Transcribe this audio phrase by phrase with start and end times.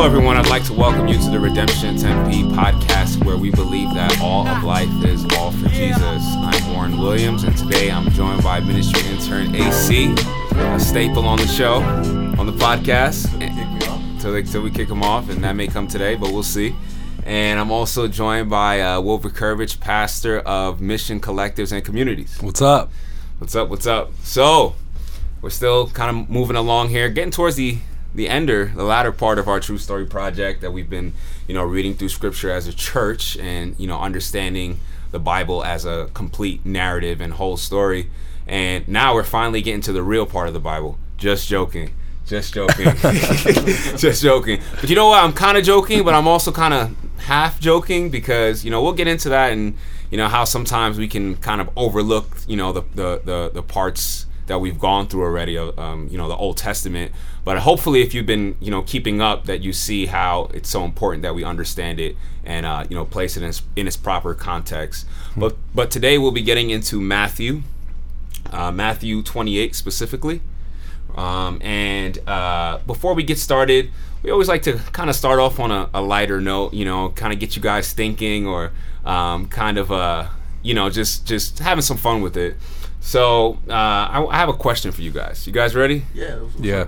[0.00, 0.38] Hello, everyone.
[0.38, 4.48] I'd like to welcome you to the Redemption Tempe podcast, where we believe that all
[4.48, 6.24] of life is all for Jesus.
[6.38, 10.14] I'm Warren Williams, and today I'm joined by ministry intern AC,
[10.54, 13.30] a staple on the show, on the podcast.
[13.42, 16.74] Until, they, till we kick him off, and that may come today, but we'll see.
[17.26, 19.28] And I'm also joined by uh, Wilbur
[19.80, 22.38] pastor of Mission Collectives and Communities.
[22.40, 22.90] What's up?
[23.36, 23.68] What's up?
[23.68, 24.12] What's up?
[24.22, 24.76] So,
[25.42, 27.76] we're still kind of moving along here, getting towards the
[28.14, 31.12] the ender, the latter part of our true story project that we've been,
[31.46, 35.84] you know, reading through scripture as a church and, you know, understanding the Bible as
[35.84, 38.10] a complete narrative and whole story.
[38.46, 40.98] And now we're finally getting to the real part of the Bible.
[41.16, 41.94] Just joking.
[42.26, 42.86] Just joking.
[43.96, 44.60] Just joking.
[44.80, 45.22] But you know what?
[45.22, 48.92] I'm kind of joking, but I'm also kind of half joking because, you know, we'll
[48.92, 49.76] get into that and,
[50.10, 53.62] you know, how sometimes we can kind of overlook, you know, the the the, the
[53.62, 57.12] parts that we've gone through already, um, you know, the Old Testament.
[57.44, 60.84] But hopefully, if you've been, you know, keeping up, that you see how it's so
[60.84, 63.96] important that we understand it and, uh, you know, place it in its, in its
[63.96, 65.06] proper context.
[65.34, 65.40] Hmm.
[65.40, 67.62] But but today we'll be getting into Matthew,
[68.50, 70.42] uh, Matthew 28 specifically.
[71.16, 73.90] Um, and uh, before we get started,
[74.22, 77.10] we always like to kind of start off on a, a lighter note, you know,
[77.10, 78.72] kind of get you guys thinking or
[79.04, 80.28] um, kind of, uh,
[80.62, 82.56] you know, just just having some fun with it.
[83.00, 85.46] So uh, I, I, have a question for you guys.
[85.46, 86.04] You guys ready?
[86.12, 86.40] Yeah.
[86.58, 86.86] Yeah.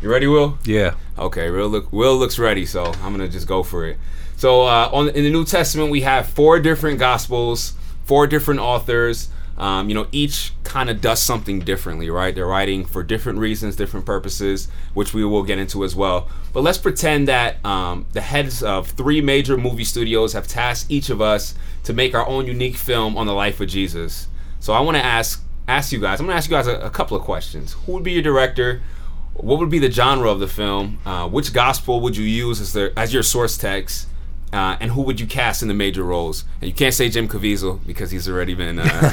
[0.00, 0.58] You ready, Will?
[0.64, 0.94] Yeah.
[1.18, 1.50] Okay.
[1.50, 1.92] Will look.
[1.92, 3.98] Will looks ready, so I'm gonna just go for it.
[4.36, 7.74] So uh, on in the New Testament, we have four different gospels,
[8.04, 9.28] four different authors.
[9.56, 12.32] Um, you know, each kind of does something differently, right?
[12.32, 16.28] They're writing for different reasons, different purposes, which we will get into as well.
[16.52, 21.10] But let's pretend that um, the heads of three major movie studios have tasked each
[21.10, 24.28] of us to make our own unique film on the life of Jesus.
[24.60, 26.20] So I want to ask ask you guys.
[26.20, 27.74] I'm gonna ask you guys a, a, couple of questions.
[27.84, 28.80] Who would be your director?
[29.38, 30.98] What would be the genre of the film?
[31.06, 34.06] Uh, which gospel would you use as the as your source text?
[34.52, 36.44] Uh, and who would you cast in the major roles?
[36.60, 38.84] And you can't say Jim Caviezel because he's already been uh,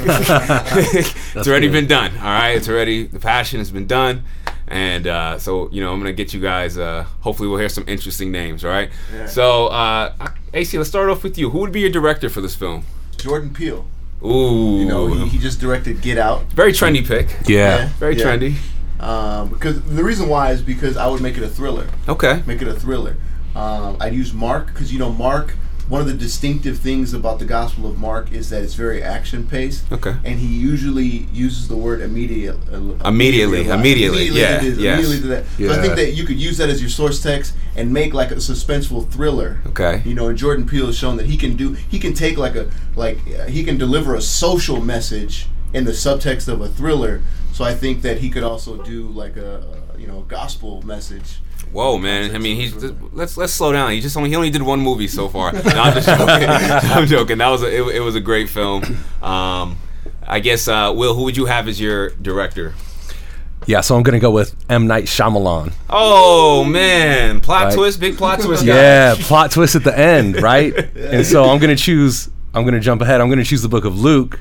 [0.79, 1.73] it's already good.
[1.73, 2.15] been done.
[2.17, 4.23] All right, it's already the passion has been done,
[4.67, 6.77] and uh, so you know I'm gonna get you guys.
[6.77, 8.63] Uh, hopefully, we'll hear some interesting names.
[8.63, 8.89] All right.
[9.13, 9.25] Yeah.
[9.25, 10.13] So, uh,
[10.53, 11.49] AC, let's start off with you.
[11.49, 12.85] Who would be your director for this film?
[13.17, 13.85] Jordan Peele.
[14.23, 14.79] Ooh.
[14.79, 16.43] You know, he, he just directed Get Out.
[16.45, 17.27] Very trendy pick.
[17.47, 17.57] Yeah.
[17.57, 18.23] yeah very yeah.
[18.23, 18.55] trendy.
[18.99, 21.87] Um, because the reason why is because I would make it a thriller.
[22.07, 22.41] Okay.
[22.45, 23.17] Make it a thriller.
[23.55, 25.55] Um, I'd use Mark because you know Mark
[25.87, 29.47] one of the distinctive things about the Gospel of Mark is that it's very action
[29.47, 29.91] paced.
[29.91, 30.15] Okay.
[30.23, 33.69] And he usually uses the word immediate, uh, immediately.
[33.69, 33.69] Immediately.
[33.69, 34.25] Immediately.
[34.29, 34.61] Yeah.
[34.61, 34.77] Yes.
[34.77, 35.45] Immediately to that.
[35.59, 35.69] Yeah.
[35.69, 38.31] So I think that you could use that as your source text and make like
[38.31, 39.61] a suspenseful thriller.
[39.67, 40.01] Okay.
[40.05, 41.73] You know, and Jordan Peele has shown that he can do.
[41.73, 45.91] He can take like a like uh, he can deliver a social message in the
[45.91, 47.21] subtext of a thriller.
[47.53, 49.63] So I think that he could also do like a
[49.97, 51.39] you know gospel message
[51.71, 52.33] Whoa, man!
[52.33, 53.91] I mean, he's just, let's let's slow down.
[53.91, 55.51] He just only he only did one movie so far.
[55.51, 56.49] no, I'm just joking.
[56.49, 57.37] I'm joking.
[57.39, 58.83] That was a, it, it was a great film.
[59.21, 59.77] Um,
[60.23, 62.75] I guess uh, Will, who would you have as your director?
[63.65, 65.73] Yeah, so I'm gonna go with M Night Shyamalan.
[65.89, 67.73] Oh man, plot right.
[67.73, 68.65] twist, big plot twist.
[68.65, 68.73] Guy.
[68.75, 70.73] Yeah, plot twist at the end, right?
[70.95, 72.29] and so I'm gonna choose.
[72.53, 73.19] I'm gonna jump ahead.
[73.19, 74.39] I'm gonna choose the book of Luke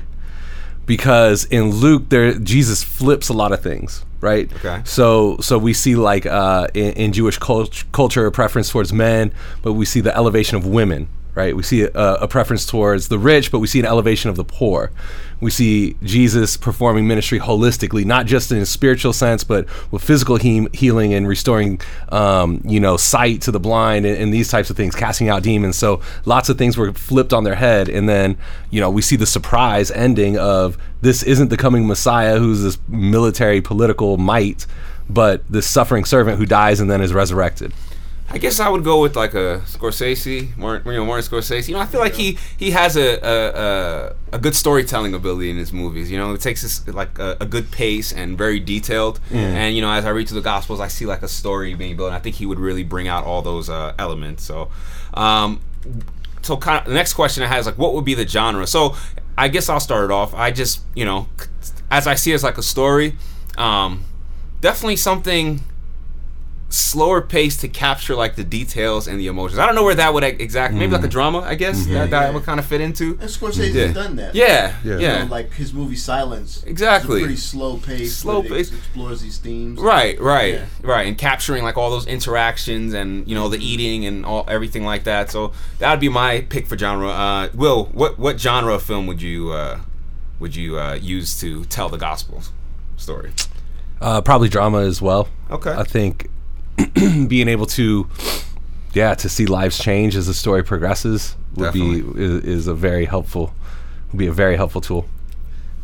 [0.85, 4.51] because in Luke, there Jesus flips a lot of things right?
[4.55, 4.81] Okay.
[4.85, 9.31] So so we see like uh, in, in, Jewish cult- culture a preference towards men,
[9.61, 11.55] but we see the elevation of women, right?
[11.55, 14.45] We see a, a, preference towards the rich, but we see an elevation of the
[14.45, 14.89] poor.
[15.41, 20.37] We see Jesus performing ministry holistically, not just in a spiritual sense, but with physical
[20.37, 24.69] he- healing and restoring, um, you know, sight to the blind and, and, these types
[24.69, 25.75] of things, casting out demons.
[25.75, 28.37] So lots of things were flipped on their head, and then
[28.69, 32.77] you know we see the surprise ending of this isn't the coming Messiah who's this
[32.87, 34.65] military political might,
[35.09, 37.73] but this suffering servant who dies and then is resurrected.
[38.27, 41.67] I guess I would go with like a Scorsese, Martin, you know, Martin Scorsese.
[41.67, 45.51] You know, I feel like he he has a a, a, a good storytelling ability
[45.51, 46.11] in his movies.
[46.11, 49.19] You know, it takes this like a, a good pace and very detailed.
[49.29, 49.35] Mm.
[49.35, 51.95] And you know, as I read through the Gospels, I see like a story being
[51.95, 52.07] built.
[52.07, 54.43] And I think he would really bring out all those uh, elements.
[54.43, 54.69] So,
[55.13, 55.61] um,
[56.41, 58.65] so kind of the next question I had is like, what would be the genre?
[58.65, 58.95] So,
[59.37, 60.33] I guess I'll start it off.
[60.33, 61.27] I just you know,
[61.91, 63.17] as I see it as like a story,
[63.55, 64.03] um,
[64.61, 65.61] definitely something
[66.69, 69.59] slower pace to capture like the details and the emotions.
[69.59, 71.11] I don't know where that would exactly maybe like a mm.
[71.11, 71.39] drama.
[71.39, 71.93] I guess mm-hmm.
[71.93, 73.11] that, that would kind of fit into.
[73.21, 73.85] And Scorsese yeah.
[73.85, 74.35] has done that.
[74.35, 74.97] Yeah, yeah.
[74.97, 75.19] yeah.
[75.19, 76.63] You know, like his movie Silence.
[76.63, 77.19] Exactly.
[77.19, 78.15] pretty slow pace.
[78.15, 78.71] Slow pace.
[78.71, 79.79] explores these themes.
[79.79, 80.65] Right, right, yeah.
[80.81, 84.83] right, and capturing like all those interactions and you know the eating and all everything
[84.83, 85.29] like that.
[85.29, 87.09] So that would be my pick for genre.
[87.09, 89.81] Uh, Will, what what genre of film would you uh,
[90.39, 92.41] would you uh, use to tell the gospel
[92.97, 93.31] story?
[94.01, 95.29] Uh, probably drama as well.
[95.49, 95.71] Okay.
[95.71, 96.29] I think
[97.27, 98.07] being able to
[98.93, 103.05] yeah, to see lives change as the story progresses would be is, is a very
[103.05, 103.53] helpful
[104.11, 105.05] would be a very helpful tool.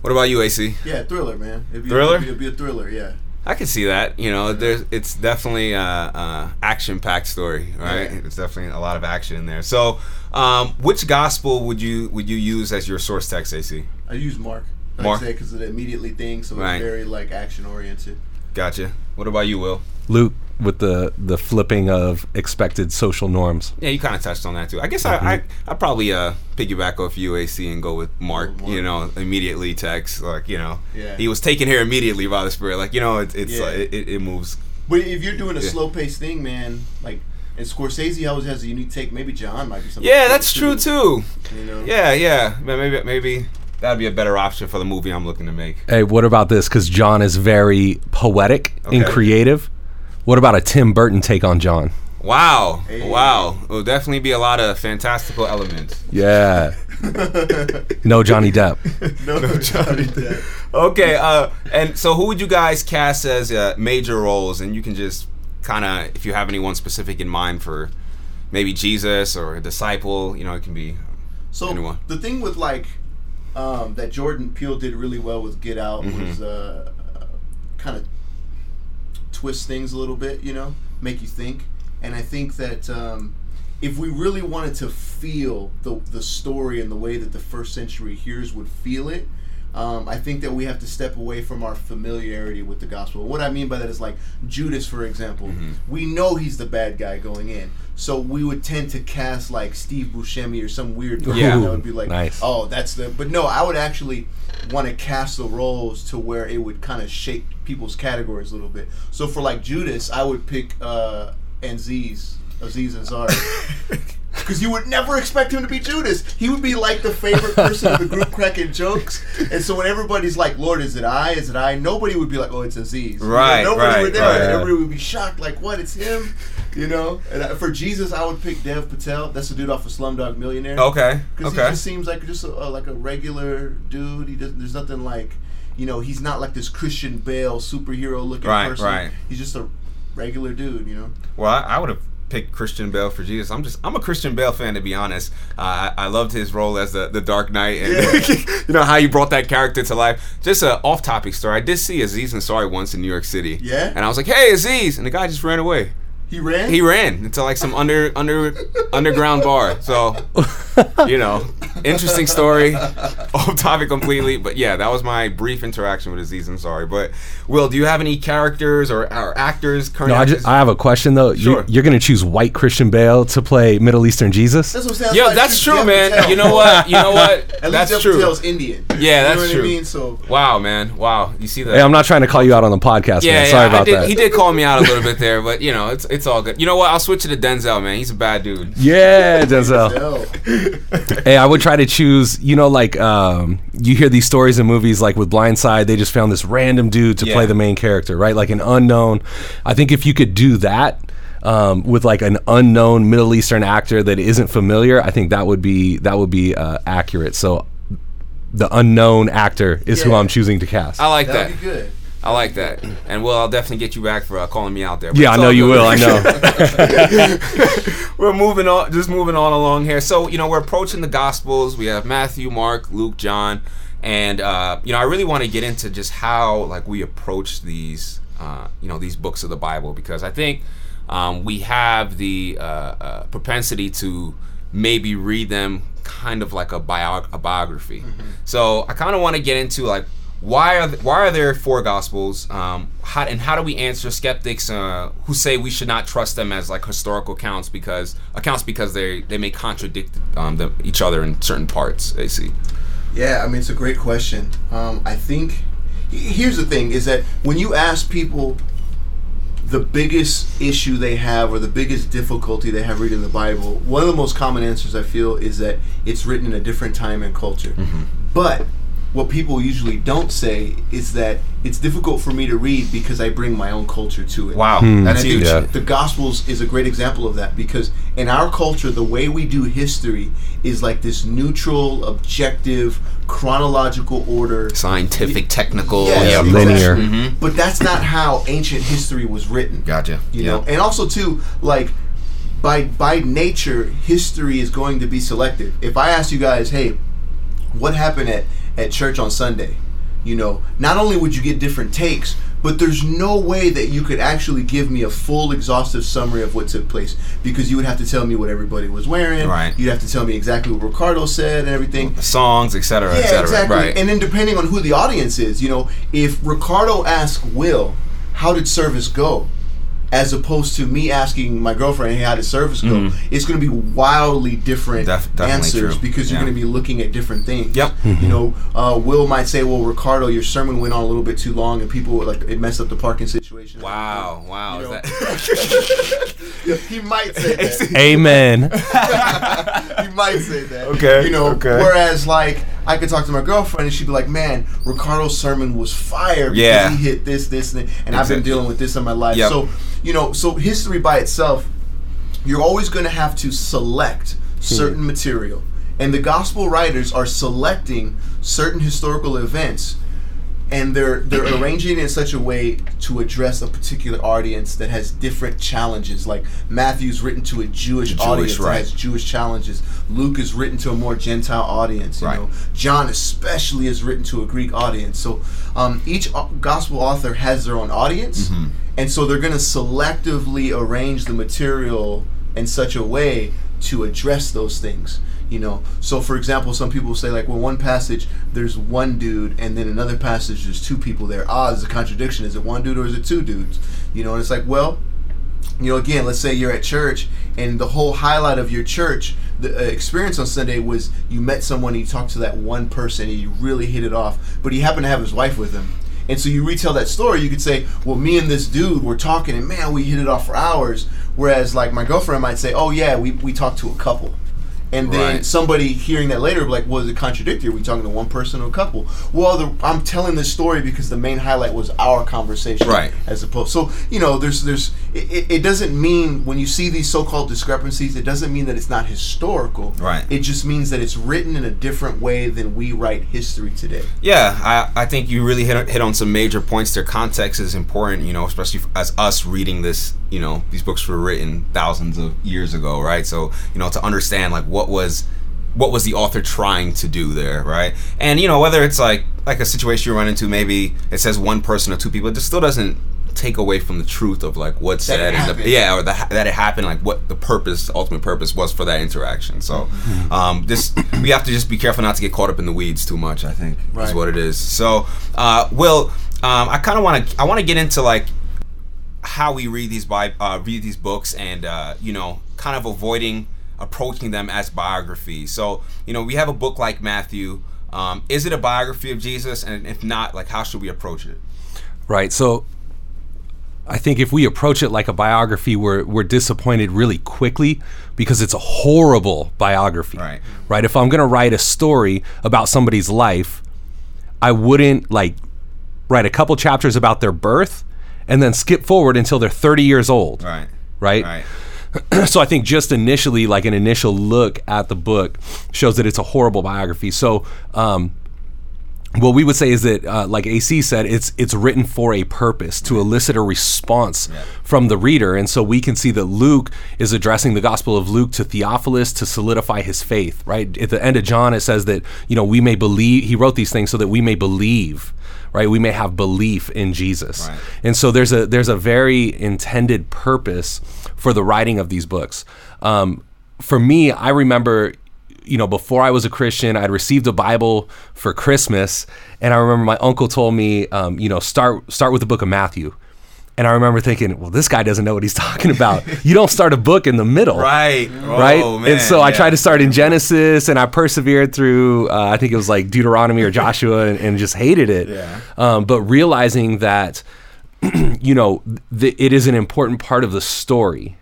[0.01, 0.75] What about you, AC?
[0.83, 1.65] Yeah, thriller, man.
[1.71, 2.15] It'd be, Thriller?
[2.15, 3.13] It'd be, it'd be a thriller, yeah.
[3.45, 4.19] I can see that.
[4.19, 8.03] You know, there's it's definitely a, a action-packed story, right?
[8.11, 8.21] Yeah.
[8.25, 9.63] It's definitely a lot of action in there.
[9.63, 9.99] So,
[10.33, 13.83] um, which gospel would you would you use as your source text, AC?
[14.07, 14.63] I use Mark.
[14.97, 15.21] Like Mark?
[15.21, 16.75] I said, because of the immediately thing, so Right.
[16.75, 18.17] it's very like action oriented.
[18.53, 18.91] Gotcha.
[19.15, 19.81] What about you, Will?
[20.07, 23.73] Luke with the the flipping of expected social norms.
[23.79, 24.79] Yeah, you kind of touched on that too.
[24.79, 28.59] I guess I I I probably uh piggyback off UAC and go with Mark.
[28.61, 28.71] Mark.
[28.71, 31.17] You know, immediately text like you know Yeah.
[31.17, 32.77] he was taken here immediately by the Spirit.
[32.77, 33.65] Like you know, it's it's Yeah.
[33.65, 34.57] like, it, it moves.
[34.87, 35.69] But if you're doing a Yeah.
[35.69, 37.21] slow paced thing, man, like
[37.57, 39.11] and Scorsese always has a unique take.
[39.11, 40.09] Maybe John might be something.
[40.09, 41.23] Yeah, that's true too.
[41.55, 41.83] You know.
[41.85, 42.55] Yeah, yeah.
[42.63, 43.47] Maybe maybe
[43.81, 45.77] that'd be a better option for the movie I'm looking to make.
[45.89, 46.69] Hey, what about this?
[46.69, 49.69] Because John is very poetic and creative.
[50.25, 51.91] What about a Tim Burton take on John?
[52.21, 53.09] Wow, Hey.
[53.09, 53.57] wow.
[53.63, 56.03] It will definitely be a lot of fantastical elements.
[56.12, 56.75] Yeah.
[58.03, 58.77] no Johnny Depp.
[59.25, 60.44] no, Johnny Depp.
[60.73, 64.62] Okay, uh, and so who would you guys cast as uh, major roles?
[64.62, 65.27] And you can just
[65.63, 67.89] kind of, if you have anyone specific in mind for
[68.51, 70.97] maybe Jesus or a disciple, you know, it can be.
[71.50, 71.97] So Anyone.
[72.07, 72.85] the thing with like
[73.56, 76.21] um, that Jordan Peele did really well with Get Out Mm-hmm.
[76.27, 76.91] was uh,
[77.79, 78.07] kind of
[79.41, 81.65] twist things a little bit, you know, make you think.
[82.03, 83.33] And I think that um,
[83.81, 87.73] if we really wanted to feel the the story and the way that the first
[87.73, 89.27] century hearers would feel it.
[89.73, 93.23] Um, I think that we have to step away from our familiarity with the gospel.
[93.23, 94.15] What I mean by that is like
[94.45, 95.47] Judas, for example.
[95.47, 95.71] Mm-hmm.
[95.88, 99.73] We know he's the bad guy going in, so we would tend to cast like
[99.75, 101.57] Steve Buscemi or some weird person Yeah.
[101.57, 102.41] that would be like, Nice.
[102.43, 103.07] oh, that's the.
[103.07, 104.27] But no, I would actually
[104.69, 108.55] want to cast the roles to where it would kind of shape people's categories a
[108.55, 108.87] little bit.
[109.11, 113.33] So for like Judas, I would pick uh, Aziz, Aziz Ansari.
[114.33, 116.23] Because you would never expect him to be Judas.
[116.35, 119.23] He would be like the favorite person in the group cracking jokes.
[119.51, 121.33] And so when everybody's like, Lord, is it I?
[121.33, 121.75] Is it I?
[121.75, 123.15] Nobody would be like, oh, it's Aziz.
[123.15, 124.21] You know, Right, nobody right, would know.
[124.21, 124.41] right.
[124.41, 125.81] And Everybody would be shocked, like, what?
[125.81, 126.33] It's him?
[126.75, 127.21] You know?
[127.31, 129.29] And I- for Jesus, I would pick Dev Patel.
[129.29, 130.77] That's the dude off of Slumdog Millionaire.
[130.77, 131.65] Okay, Because okay.
[131.65, 134.29] he just seems like just a, uh, like a regular dude.
[134.29, 134.57] He doesn't.
[134.59, 135.31] There's nothing like,
[135.77, 138.85] you know, he's not like this Christian Bale superhero looking Right, person.
[138.85, 139.12] right.
[139.29, 139.68] He's just a
[140.15, 140.88] regular dude.
[140.88, 141.09] You know.
[141.38, 143.51] Well, I, I would have picked Christian Bale for Jesus.
[143.51, 145.33] I'm just I'm a Christian Bale fan to be honest.
[145.57, 148.27] Uh, I, I loved his role as the, the Dark Knight, and
[148.67, 150.38] you know how he brought that character to life.
[150.41, 151.57] Just a off topic story.
[151.57, 153.59] I did see Aziz Ansari once in New York City.
[153.62, 153.91] Yeah?
[153.94, 155.91] and I was like, "Hey, Aziz," and the guy just ran away.
[156.31, 156.69] He ran.
[156.69, 158.55] He ran into like some under under
[158.93, 159.81] underground bar.
[159.81, 160.15] So,
[161.05, 161.45] you know,
[161.83, 162.73] interesting story.
[163.33, 167.11] Off topic completely, but yeah, that was my brief interaction with Aziz sorry, But
[167.47, 169.89] Will, do you have any characters or, or actors?
[169.89, 171.35] Current No, I, just, I have a question though.
[171.35, 171.61] Sure.
[171.61, 174.71] You, you're going to choose white Christian Bale to play Middle Eastern Jesus?
[174.71, 175.15] That's what I'm saying.
[175.15, 176.11] Yo, why I that's true, man.
[176.11, 176.29] Patel.
[176.29, 176.87] You know what?
[176.91, 177.31] You know what?
[177.31, 178.15] At least That's Dev true.
[178.15, 178.85] Patel's Indian.
[178.91, 179.61] Yeah, you that's know what true.
[179.61, 179.85] I mean?
[179.85, 180.95] So Wow, man.
[180.97, 181.33] Wow.
[181.39, 181.75] You see that?
[181.75, 183.45] Hey, I'm not trying to call you out on the podcast, yeah, man.
[183.45, 184.09] yeah, Sorry I about did, that.
[184.09, 186.41] He did call me out a little bit there, but you know, it's it's all
[186.41, 186.59] good.
[186.59, 186.89] You know what?
[186.91, 187.97] I'll switch it to Denzel, man.
[187.97, 188.77] He's a bad dude.
[188.77, 189.91] Yeah, Denzel.
[191.12, 191.21] Hell.
[191.23, 192.39] hey, I would try to choose.
[192.41, 196.12] You know, like um, you hear these stories in movies, like with Blindside, they just
[196.12, 197.33] found this random dude to Yeah.
[197.33, 198.35] play the main character, right?
[198.35, 199.21] Like an unknown.
[199.65, 201.00] I think if you could do that.
[201.43, 205.60] Um, with like an unknown Middle Eastern actor that isn't familiar, I think that would
[205.60, 207.34] be that would be uh, accurate.
[207.34, 207.65] So,
[208.53, 211.00] the unknown actor is who I'm choosing to cast.
[211.01, 211.34] I like that.
[211.50, 211.91] That'd be good.
[212.23, 212.83] I like that.
[213.07, 215.11] And Will, I'll definitely get you back for uh, calling me out there.
[215.15, 215.85] yeah, I know you will.
[215.85, 217.37] I know.
[218.17, 219.99] we're moving on, just moving on along here.
[220.01, 221.77] So you know, we're approaching the Gospels.
[221.77, 223.61] We have Matthew, Mark, Luke, John,
[224.03, 227.61] and uh, you know, I really want to get into just how like we approach
[227.61, 230.61] these, uh, you know, these books of the Bible because I think
[231.09, 234.35] um, we have the uh, uh, propensity to
[234.71, 238.03] maybe read them kind of like a, bio- a biography.
[238.45, 240.05] So I kind of want to get into like
[240.41, 242.50] why are th- why are there four gospels?
[242.50, 246.36] Um, how and how do we answer skeptics uh, who say we should not trust
[246.36, 251.01] them as like historical accounts because accounts because they they may contradict um, the, each
[251.01, 252.12] other in certain parts.
[252.12, 252.51] They see.
[253.13, 254.50] Yeah, I mean it's a great question.
[254.71, 255.63] Um, I think
[256.10, 258.57] here's the thing: is that when you ask people
[259.63, 264.01] the biggest issue they have or the biggest difficulty they have reading the Bible, one
[264.01, 267.21] of the most common answers I feel is that it's written in a different time
[267.21, 267.75] and culture.
[268.33, 268.65] But
[269.13, 273.30] what people usually don't say is that it's difficult for me to read because I
[273.30, 274.56] bring my own culture to it.
[274.56, 275.46] Wow, And I that's think huge.
[275.48, 275.60] Yeah.
[275.62, 279.46] the Gospels is a great example of that because in our culture, the way we
[279.46, 280.32] do history
[280.63, 284.70] is like this neutral, objective, chronological order.
[284.74, 286.65] Scientific, technical, Yes, yeah, exactly.
[286.65, 286.96] linear.
[286.96, 287.39] Mhm.
[287.39, 289.84] But that's not how ancient history was written.
[289.86, 290.20] Gotcha.
[290.32, 290.51] You yeah.
[290.51, 291.89] know, and also too, like
[292.62, 295.74] by by nature, history is going to be selective.
[295.82, 296.98] If I ask you guys, hey,
[297.74, 298.46] what happened at
[298.77, 299.77] at church on Sunday?
[300.23, 304.03] You know, not only would you get different takes, but there's no way that you
[304.03, 307.85] could actually give me a full exhaustive summary of what took place because you would
[307.85, 309.73] have to tell me what everybody was wearing Right.
[309.79, 313.41] you'd have to tell me exactly what ricardo said and everything songs, etc., yeah, etc.
[313.41, 313.75] exactly.
[313.75, 313.97] Right.
[313.97, 317.95] And then depending on who the audience is, you know, if Ricardo asks Will,
[318.33, 319.47] "How did service go?"
[320.12, 323.65] As opposed to me asking my girlfriend, "Hey, how did service go?" it's going to
[323.65, 325.36] be wildly different Mm-hmm.
[325.38, 326.01] Def- answers true.
[326.01, 326.46] because you're Yeah.
[326.46, 327.75] going to be looking at different things.
[327.75, 327.94] Yep.
[328.03, 331.38] You know, uh, Will might say, "Well, Ricardo, your sermon went on a little bit
[331.38, 334.80] too long, and people like it messed up the parking situation." wow, wow.
[334.80, 335.01] You is know.
[335.01, 336.34] that-
[336.65, 337.91] Yeah, he might say that.
[337.96, 338.62] Amen.
[340.10, 340.88] he might say that.
[340.89, 341.77] Okay, You know, okay.
[341.77, 345.77] whereas like I could talk to my girlfriend and she'd be like, "Man, Ricardo's sermon
[345.77, 346.89] was fire because Yeah.
[346.89, 349.50] he hit this, this, and, and I've been dealing with this in my life." Yep.
[349.50, 349.69] So,
[350.03, 351.67] you know, so history by itself,
[352.45, 354.61] you're always going to have to select hmm.
[354.61, 355.63] certain material,
[356.00, 359.97] and the gospel writers are selecting certain historical events
[360.71, 364.89] and they're they're arranging it in such a way to address a particular audience that
[364.89, 366.25] has different challenges.
[366.25, 368.73] Like Matthew's written to a Jewish, Jewish, audience right.
[368.73, 369.83] that has Jewish challenges.
[370.09, 372.21] Luke is written to a more Gentile audience.
[372.21, 372.39] You Right.
[372.39, 375.19] know, John especially is written to a Greek audience.
[375.19, 375.41] So
[375.75, 376.29] um, each
[376.61, 378.67] gospel author has their own audience, Mm-hmm.
[378.97, 382.25] and so they're going to selectively arrange the material
[382.55, 383.51] in such a way
[383.81, 385.19] to address those things
[385.51, 385.84] you know.
[386.00, 389.88] So for example some people say like well one passage there's one dude and then
[389.88, 391.46] another passage there's two people there.
[391.48, 392.46] Ah there's a contradiction.
[392.46, 393.79] Is it one dude or is it two dudes?
[394.13, 394.98] You know and it's like well
[395.79, 397.27] you know again let's say you're at church
[397.58, 401.63] and the whole highlight of your church the uh, experience on sunday was you met
[401.63, 404.72] someone and you talked to that one person and you really hit it off but
[404.74, 405.89] he happened to have his wife with him.
[406.29, 409.17] And so you retell that story you could say well me and this dude were
[409.17, 411.08] talking and man we hit it off for hours.
[411.36, 414.36] Whereas like my girlfriend might say oh yeah we, we talked to a couple
[414.91, 415.45] and then Right.
[415.45, 417.69] somebody hearing that later, like, was it contradictory?
[417.69, 419.05] Are we talking to one person or a couple?
[419.33, 423.12] Well, the, I'm telling this story because the main highlight was our conversation, Right.
[423.27, 427.07] As opposed, so you know, there's, there's, it, it- doesn't mean when you see these
[427.10, 430.25] so-called discrepancies, it doesn't mean that it's not historical, Right.
[430.29, 434.03] It just means that it's written in a different way than we write history today.
[434.21, 437.03] Yeah, I, I think you really hit, hit on some major points there.
[437.03, 441.17] Context is important, you know, especially as us reading this, you know, these books were
[441.17, 443.25] written thousands of years ago, right?
[443.27, 445.25] So, you know, to understand like what was
[445.73, 447.93] what was the author trying to do there, right?
[448.19, 451.39] And you know, whether it's like like a situation you run into, maybe it says
[451.39, 452.97] one person or two people, it just still doesn't
[453.33, 456.11] take away from the truth of like what's That said and the, yeah or the,
[456.29, 459.61] that it happened like what the purpose ultimate purpose was for that interaction.
[459.61, 459.88] So
[460.29, 462.73] um this we have to just be careful not to get caught up in the
[462.73, 463.77] weeds too much i think
[464.09, 464.57] is what it is.
[464.57, 466.09] So uh will
[466.43, 468.25] um i kind of want to i want to get into like
[469.23, 472.85] how we read these by uh, read these books and uh, you know kind of
[472.85, 473.47] avoiding
[473.81, 475.51] approaching them as biographies.
[475.51, 477.61] So you know we have a book like Matthew.
[477.91, 479.63] Um, is it a biography of Jesus?
[479.63, 481.38] And if not, like how should we approach it?
[482.07, 482.31] Right.
[482.31, 482.65] So
[483.88, 487.81] I think if we approach it like a biography, we're we're disappointed really quickly
[488.15, 490.17] because it's a horrible biography.
[490.17, 490.41] Right.
[490.69, 490.85] Right.
[490.85, 493.61] If I'm gonna write a story about somebody's life,
[494.41, 495.35] I wouldn't like
[496.07, 497.83] write a couple chapters about their birth
[498.27, 500.43] and then skip forward until they're 30 years old.
[500.43, 500.67] Right.
[501.00, 501.23] Right.
[501.23, 501.43] Right.
[502.25, 505.38] so I think just initially, like an initial look at the book,
[505.71, 507.12] shows that it's a horrible biography.
[507.12, 507.43] So,
[507.74, 508.12] um,
[509.17, 512.24] what we would say is that, uh, like AC said, it's it's written for a
[512.24, 514.29] purpose to elicit a response
[514.63, 518.10] from the reader, and so we can see that Luke is addressing the Gospel of
[518.10, 520.41] Luke to Theophilus to solidify his faith.
[520.45, 523.25] Right at the end of John, it says that you know we may believe.
[523.25, 525.12] He wrote these things so that we may believe.
[525.53, 527.60] Right, we may have belief in Jesus, Right.
[527.83, 530.79] and so there's a there's a very intended purpose
[531.21, 532.45] for the writing of these books.
[532.81, 533.23] Um,
[533.61, 534.93] for me, I remember,
[535.45, 539.05] you know, before I was a Christian, I'd received a Bible for Christmas,
[539.39, 542.41] and I remember my uncle told me, um, you know, start start with the book
[542.41, 542.95] of Matthew.
[543.57, 546.03] And I remember thinking, well, this guy doesn't know what he's talking about.
[546.25, 548.09] you don't start a book in the middle Right.
[548.23, 548.63] right?
[548.63, 552.09] Oh, man, and so I tried to start in Genesis, and I persevered through.
[552.09, 555.09] Uh, I think it was like Deuteronomy or Joshua, and, and just hated it.
[555.09, 555.39] Yeah.
[555.57, 557.21] Um, but realizing that,
[558.21, 558.63] you know,
[558.97, 561.17] th- it is an important part of the story,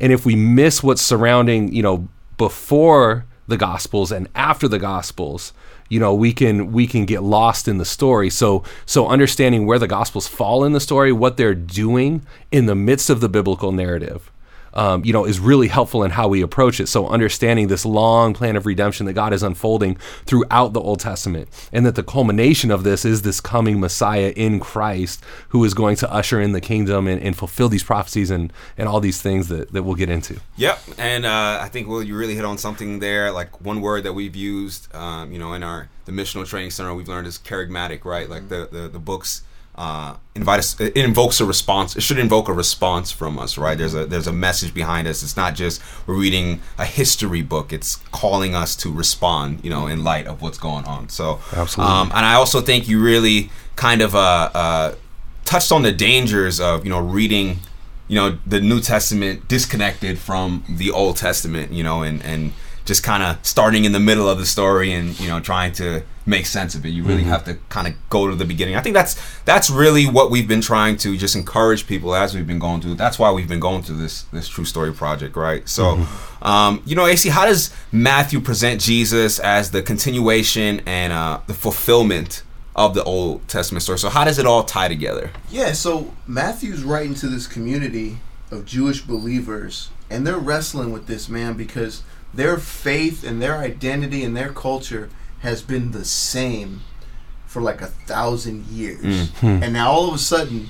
[0.00, 5.52] and if we miss what's surrounding, you know, before the Gospels and after the Gospels,
[5.88, 8.30] you know, we can we can get lost in the story.
[8.30, 12.74] So so understanding where the Gospels fall in the story, what they're doing in the
[12.74, 14.30] midst of the biblical narrative
[14.76, 16.86] um, you know, is really helpful in how we approach it.
[16.86, 21.48] So understanding this long plan of redemption that God is unfolding throughout the Old Testament,
[21.72, 25.96] and that the culmination of this is this coming Messiah in Christ who is going
[25.96, 29.48] to usher in the kingdom and, and fulfill these prophecies and, and all these things
[29.48, 30.38] that, that we'll get into.
[30.56, 33.32] Yep, and uh, I think well, you really hit on something there.
[33.32, 36.94] Like one word that we've used, um, you know, in our the missional training center,
[36.94, 38.28] we've learned is kerygmatic, right?
[38.28, 39.42] Like the the, the books
[39.76, 40.80] uh, invite us.
[40.80, 41.96] It invokes a response.
[41.96, 43.76] It should invoke a response from us, right?
[43.76, 45.22] There's a there's a message behind us.
[45.22, 47.72] It's not just we're reading a history book.
[47.72, 51.10] It's calling us to respond, you know, in light of what's going on.
[51.10, 51.94] So Absolutely.
[51.94, 54.94] Um, and I also think you really kind of uh, uh,
[55.44, 57.58] touched on the dangers of you know reading,
[58.08, 62.54] you know, the New Testament disconnected from the Old Testament, you know, and and
[62.86, 66.02] just kind of starting in the middle of the story and you know trying to
[66.26, 66.88] make sense of it.
[66.88, 68.74] You really have to kind of go to the beginning.
[68.74, 72.46] I think that's that's really what we've been trying to just encourage people as we've
[72.46, 72.94] been going through.
[72.94, 75.68] That's why we've been going through this this true story project, right?
[75.68, 76.06] So,
[76.42, 81.54] um, you know, AC, how does Matthew present Jesus as the continuation and uh, the
[81.54, 82.42] fulfillment
[82.74, 83.98] of the Old Testament story?
[83.98, 85.30] So, how does it all tie together?
[85.50, 88.18] Yeah, so Matthew's writing to this community
[88.50, 92.02] of Jewish believers, and they're wrestling with this man because
[92.36, 95.08] their faith and their identity and their culture
[95.40, 96.80] has been the same
[97.46, 99.30] for like a thousand years.
[99.42, 100.68] And now all of a sudden,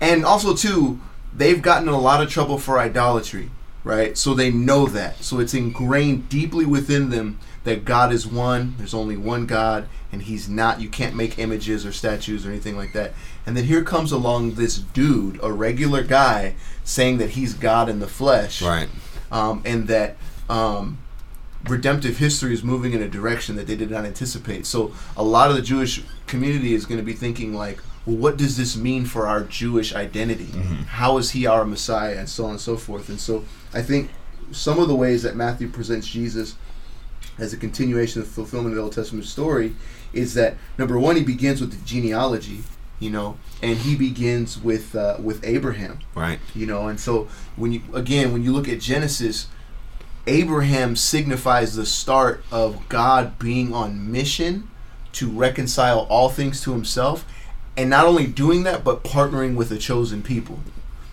[0.00, 1.00] and also too,
[1.34, 3.50] they've gotten in a lot of trouble for idolatry,
[3.84, 4.16] right?
[4.16, 5.22] So they know that.
[5.24, 10.22] So it's ingrained deeply within them that God is one, there's only one God, and
[10.22, 13.12] he's not you can't make images or statues or anything like that.
[13.44, 17.98] And then here comes along this dude, a regular guy, saying that he's God in
[17.98, 18.88] the flesh Right.
[19.32, 20.16] um, and that
[20.48, 20.98] um,
[21.70, 24.66] redemptive history is moving in a direction that they did not anticipate.
[24.66, 28.36] So a lot of the Jewish community is going to be thinking like, well, what
[28.36, 30.46] does this mean for our Jewish identity?
[30.88, 33.08] How is he our Messiah, and so on and so forth.
[33.08, 33.44] And so
[33.74, 34.10] I think
[34.50, 36.54] some of the ways that Matthew presents Jesus
[37.38, 39.74] as a continuation of the fulfillment of the Old Testament story
[40.12, 42.62] is that number one, he begins with the genealogy,
[42.98, 46.38] you know, and he begins with uh, with Abraham Right.
[46.54, 49.48] you know and so when you again when you look at genesis
[50.28, 54.68] abraham signifies the start of god being on mission
[55.12, 57.24] to reconcile all things to himself
[57.76, 60.60] and not only doing that but partnering with a chosen people.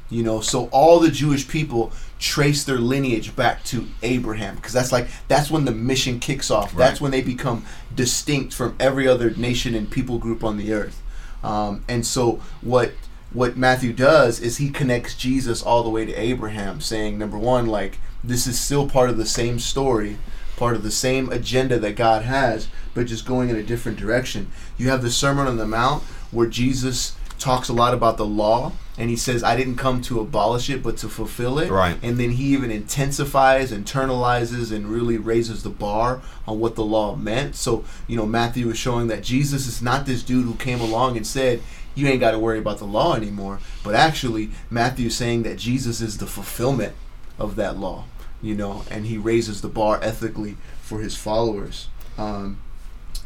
[0.10, 4.92] You know so all the jewish people trace their lineage back to abraham because that's
[4.92, 6.76] like that's when the mission kicks off.
[6.76, 11.02] That's when they become distinct from every other nation and people group on the earth.
[11.44, 12.92] Um, and so what
[13.34, 17.66] what Matthew does is he connects Jesus all the way to Abraham, saying number one,
[17.66, 20.18] like this is still part of the same story,
[20.58, 24.52] part of the same agenda that God has, but just going in a different direction.
[24.78, 28.72] You have the Sermon on the Mount where Jesus talks a lot about the law
[28.98, 31.70] and he says I didn't come to abolish it but to fulfill it.
[31.70, 31.98] Right.
[32.02, 37.16] And then he even intensifies, internalizes and really raises the bar on what the law
[37.16, 37.56] meant.
[37.56, 41.18] So, you know, Matthew is showing that Jesus is not this dude who came along
[41.18, 41.62] and said,
[41.94, 43.60] you ain't got to worry about the law anymore.
[43.84, 46.94] But actually, Matthew's saying that Jesus is the fulfillment
[47.40, 48.06] of that law,
[48.46, 51.88] you know, and he raises the bar ethically for his followers.
[52.18, 52.60] Um,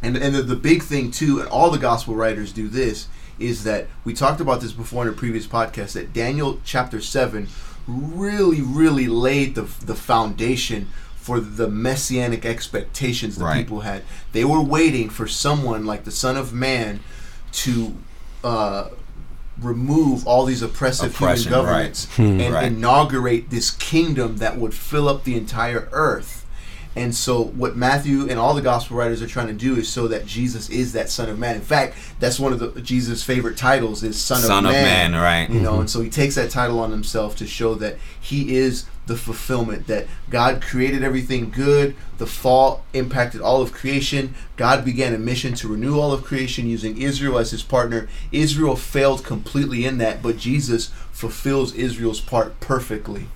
[0.01, 3.63] and and the, the big thing too, and all the gospel writers do this, is
[3.65, 7.47] that we talked about this before in a previous podcast that Daniel chapter seven
[7.87, 13.57] really, really laid the the foundation for the messianic expectations that Right.
[13.57, 14.03] people had.
[14.31, 17.01] They were waiting for someone like the Son of Man
[17.51, 17.95] to
[18.43, 18.89] uh,
[19.61, 21.71] remove all these oppressive Oppression, human right.
[21.71, 22.41] governments hmm.
[22.41, 22.65] and Right.
[22.65, 26.45] inaugurate this kingdom that would fill up the entire earth.
[26.95, 30.07] And so, what Matthew and all the gospel writers are trying to do is show
[30.07, 31.55] that Jesus is that Son of Man.
[31.55, 35.11] In fact, that's one of the Jesus' favorite titles is Son, Son of of Man.
[35.11, 35.49] Man, right.
[35.49, 35.81] You know, mm-hmm.
[35.81, 39.87] and so he takes that title on himself to show that he is the fulfillment.
[39.87, 41.97] That God created everything good.
[42.17, 44.35] The fall impacted all of creation.
[44.55, 48.07] God began a mission to renew all of creation using Israel as his partner.
[48.31, 53.27] Israel failed completely in that, but Jesus fulfills Israel's part perfectly.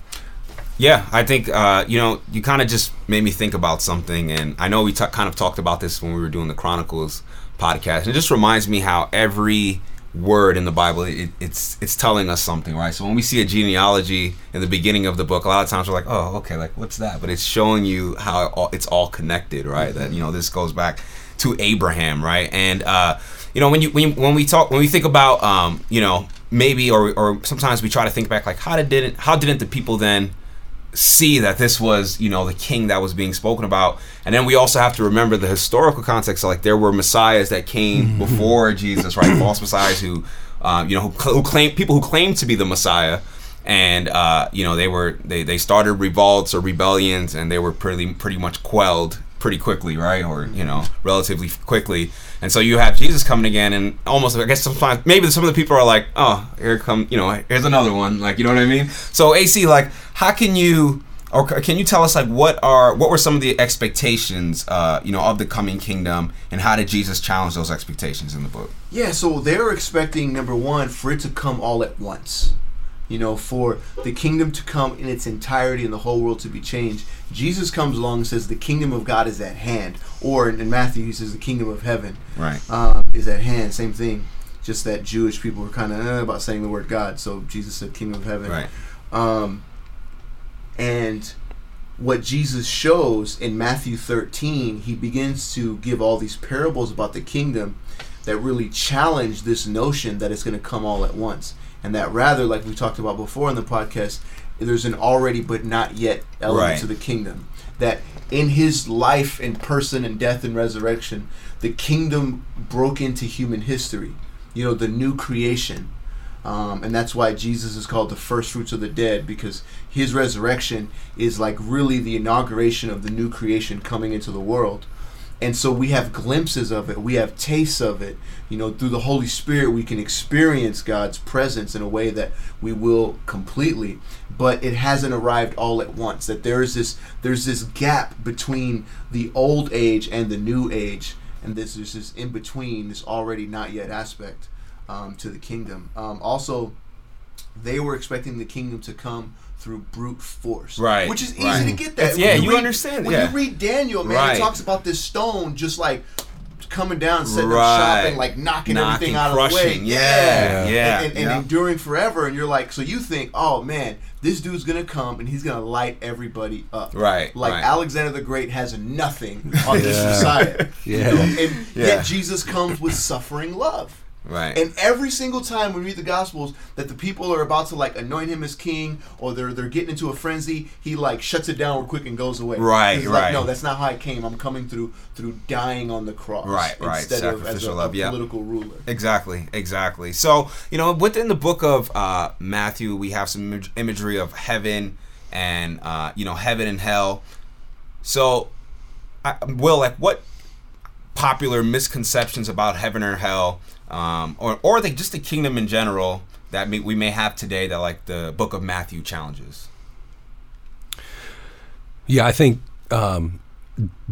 [0.78, 4.32] Yeah, I think uh, you know you kind of just made me think about something,
[4.32, 6.54] and I know we ta- kind of talked about this when we were doing the
[6.54, 7.22] Chronicles
[7.58, 9.80] podcast, and it just reminds me how every
[10.14, 12.94] word in the Bible it, it's it's telling us something, right?
[12.94, 15.70] So when we see a genealogy in the beginning of the book, a lot of
[15.70, 17.20] times we're like, oh, okay, like what's that?
[17.20, 19.94] But it's showing you how it all, it's all connected, right?
[19.94, 21.00] That you know this goes back
[21.38, 22.48] to Abraham, right?
[22.52, 23.18] And uh,
[23.54, 26.00] you know when you when, you, when we talk when we think about um, you
[26.00, 29.36] know maybe or or sometimes we try to think back like how did didn't how
[29.36, 30.30] didn't the people then
[30.94, 33.98] see that this was you know the king that was being spoken about.
[34.24, 36.44] And then we also have to remember the historical context.
[36.44, 39.38] Like there were messiahs that came before jesus right?
[39.38, 40.24] False messiahs who
[40.62, 43.20] uh, you know who, who claim people who claim to be the messiah.
[43.66, 47.72] And uh, you know they were they, they started revolts or rebellions, and they were
[47.72, 50.24] pretty pretty much quelled pretty quickly, right?
[50.24, 52.10] Or you know, relatively quickly.
[52.40, 55.54] And so you have Jesus coming again, and almost I guess sometimes maybe some of
[55.54, 58.54] the people are like, oh, here come you know, here's another one, like you know
[58.54, 58.88] what I mean?
[58.88, 61.04] So AC, like, how can you?
[61.30, 65.00] Or can you tell us like what are what were some of the expectations uh,
[65.04, 68.48] you know of the coming kingdom and how did Jesus challenge those expectations in the
[68.48, 68.70] book?
[68.90, 72.54] Yeah, so they're expecting number one for it to come all at once.
[73.08, 76.48] You know, for the kingdom to come in its entirety and the whole world to
[76.48, 77.04] be changed.
[77.32, 79.96] Jesus comes along and says the kingdom of God is at hand.
[80.20, 82.60] Or in, in Matthew, he says the kingdom of heaven Right.
[82.70, 83.74] um, is at hand.
[83.74, 84.24] Same thing.
[84.62, 87.74] Just that Jewish people were kind of eh, about saying the word God, so Jesus
[87.74, 88.50] said kingdom of heaven.
[88.50, 88.68] Right.
[89.12, 89.62] Um,
[90.78, 91.32] and
[91.98, 97.20] what Jesus shows in Matthew 13, he begins to give all these parables about the
[97.20, 97.76] kingdom
[98.24, 101.54] that really challenge this notion that it's going to come all at once.
[101.82, 104.20] And that rather, like we talked about before in the podcast,
[104.58, 106.80] there's an already but not yet element Right.
[106.80, 107.48] to the kingdom.
[107.78, 111.28] That in his life and person and death and resurrection,
[111.60, 114.14] the kingdom broke into human history.
[114.54, 115.88] You know, the new creation.
[116.44, 120.12] Um, and that's why Jesus is called the first fruits of the dead because his
[120.12, 124.84] resurrection is like really the inauguration of the new creation coming into the world.
[125.40, 128.16] And so we have glimpses of it, we have tastes of it.
[128.48, 132.32] You know, through the Holy Spirit, we can experience God's presence in a way that
[132.62, 133.98] we will completely,
[134.30, 136.26] but it hasn't arrived all at once.
[136.26, 141.14] That there is this there's this gap between the old age and the new age,
[141.42, 144.48] and this there's this in between, this already not yet aspect
[144.88, 145.90] um, to the kingdom.
[145.96, 146.72] Um, also,
[147.60, 151.64] they were expecting the kingdom to come through brute force, Right, Which is easy right.
[151.66, 152.02] to get that.
[152.12, 153.30] It's- yeah, you read- understand, When yeah.
[153.30, 154.34] you read Daniel, man, Right.
[154.36, 156.04] he talks about this stone just like
[156.68, 157.62] coming down, setting Right.
[157.62, 159.62] up shop, and like knocking, Knocking, everything out of the way.
[159.62, 159.86] crushing.
[159.86, 161.38] Yeah, yeah, and, and, and yeah.
[161.38, 162.26] enduring forever.
[162.26, 165.64] And you're like, so you think, oh man, this dude's gonna come and he's gonna
[165.64, 166.92] light everybody up.
[166.94, 167.64] Right, Like right.
[167.64, 170.12] Alexander the Great has nothing on this Yeah.
[170.14, 170.66] society.
[170.84, 170.96] Yeah.
[171.10, 171.20] You know?
[171.22, 171.86] And Yeah.
[171.86, 173.94] yet Jesus comes with suffering love.
[174.24, 174.56] Right.
[174.56, 177.98] And every single time we read the Gospels that the people are about to like
[177.98, 181.58] anoint him as king or they're they're getting into a frenzy, he like shuts it
[181.58, 182.56] down real quick and goes away.
[182.56, 183.24] Right, He's right.
[183.24, 184.24] Like, no, that's not how I came.
[184.24, 186.46] I'm coming through through dying on the cross.
[186.46, 187.02] Right, right.
[187.02, 188.08] Instead of as a, Sacrificial a love, yeah.
[188.08, 188.76] political ruler.
[188.86, 190.12] Exactly, exactly.
[190.12, 194.32] So, you know, within the book of uh, Matthew, we have some imag- imagery of
[194.32, 194.96] heaven
[195.32, 197.22] and, uh, you know, heaven and hell.
[198.02, 198.48] So,
[199.24, 200.22] I, Will, like, what
[201.14, 206.22] popular misconceptions about heaven or hell, um, or, or the, just the kingdom in general,
[206.50, 209.68] that may, we may have today that, like, the book of Matthew challenges?
[212.06, 213.40] Yeah, I think um,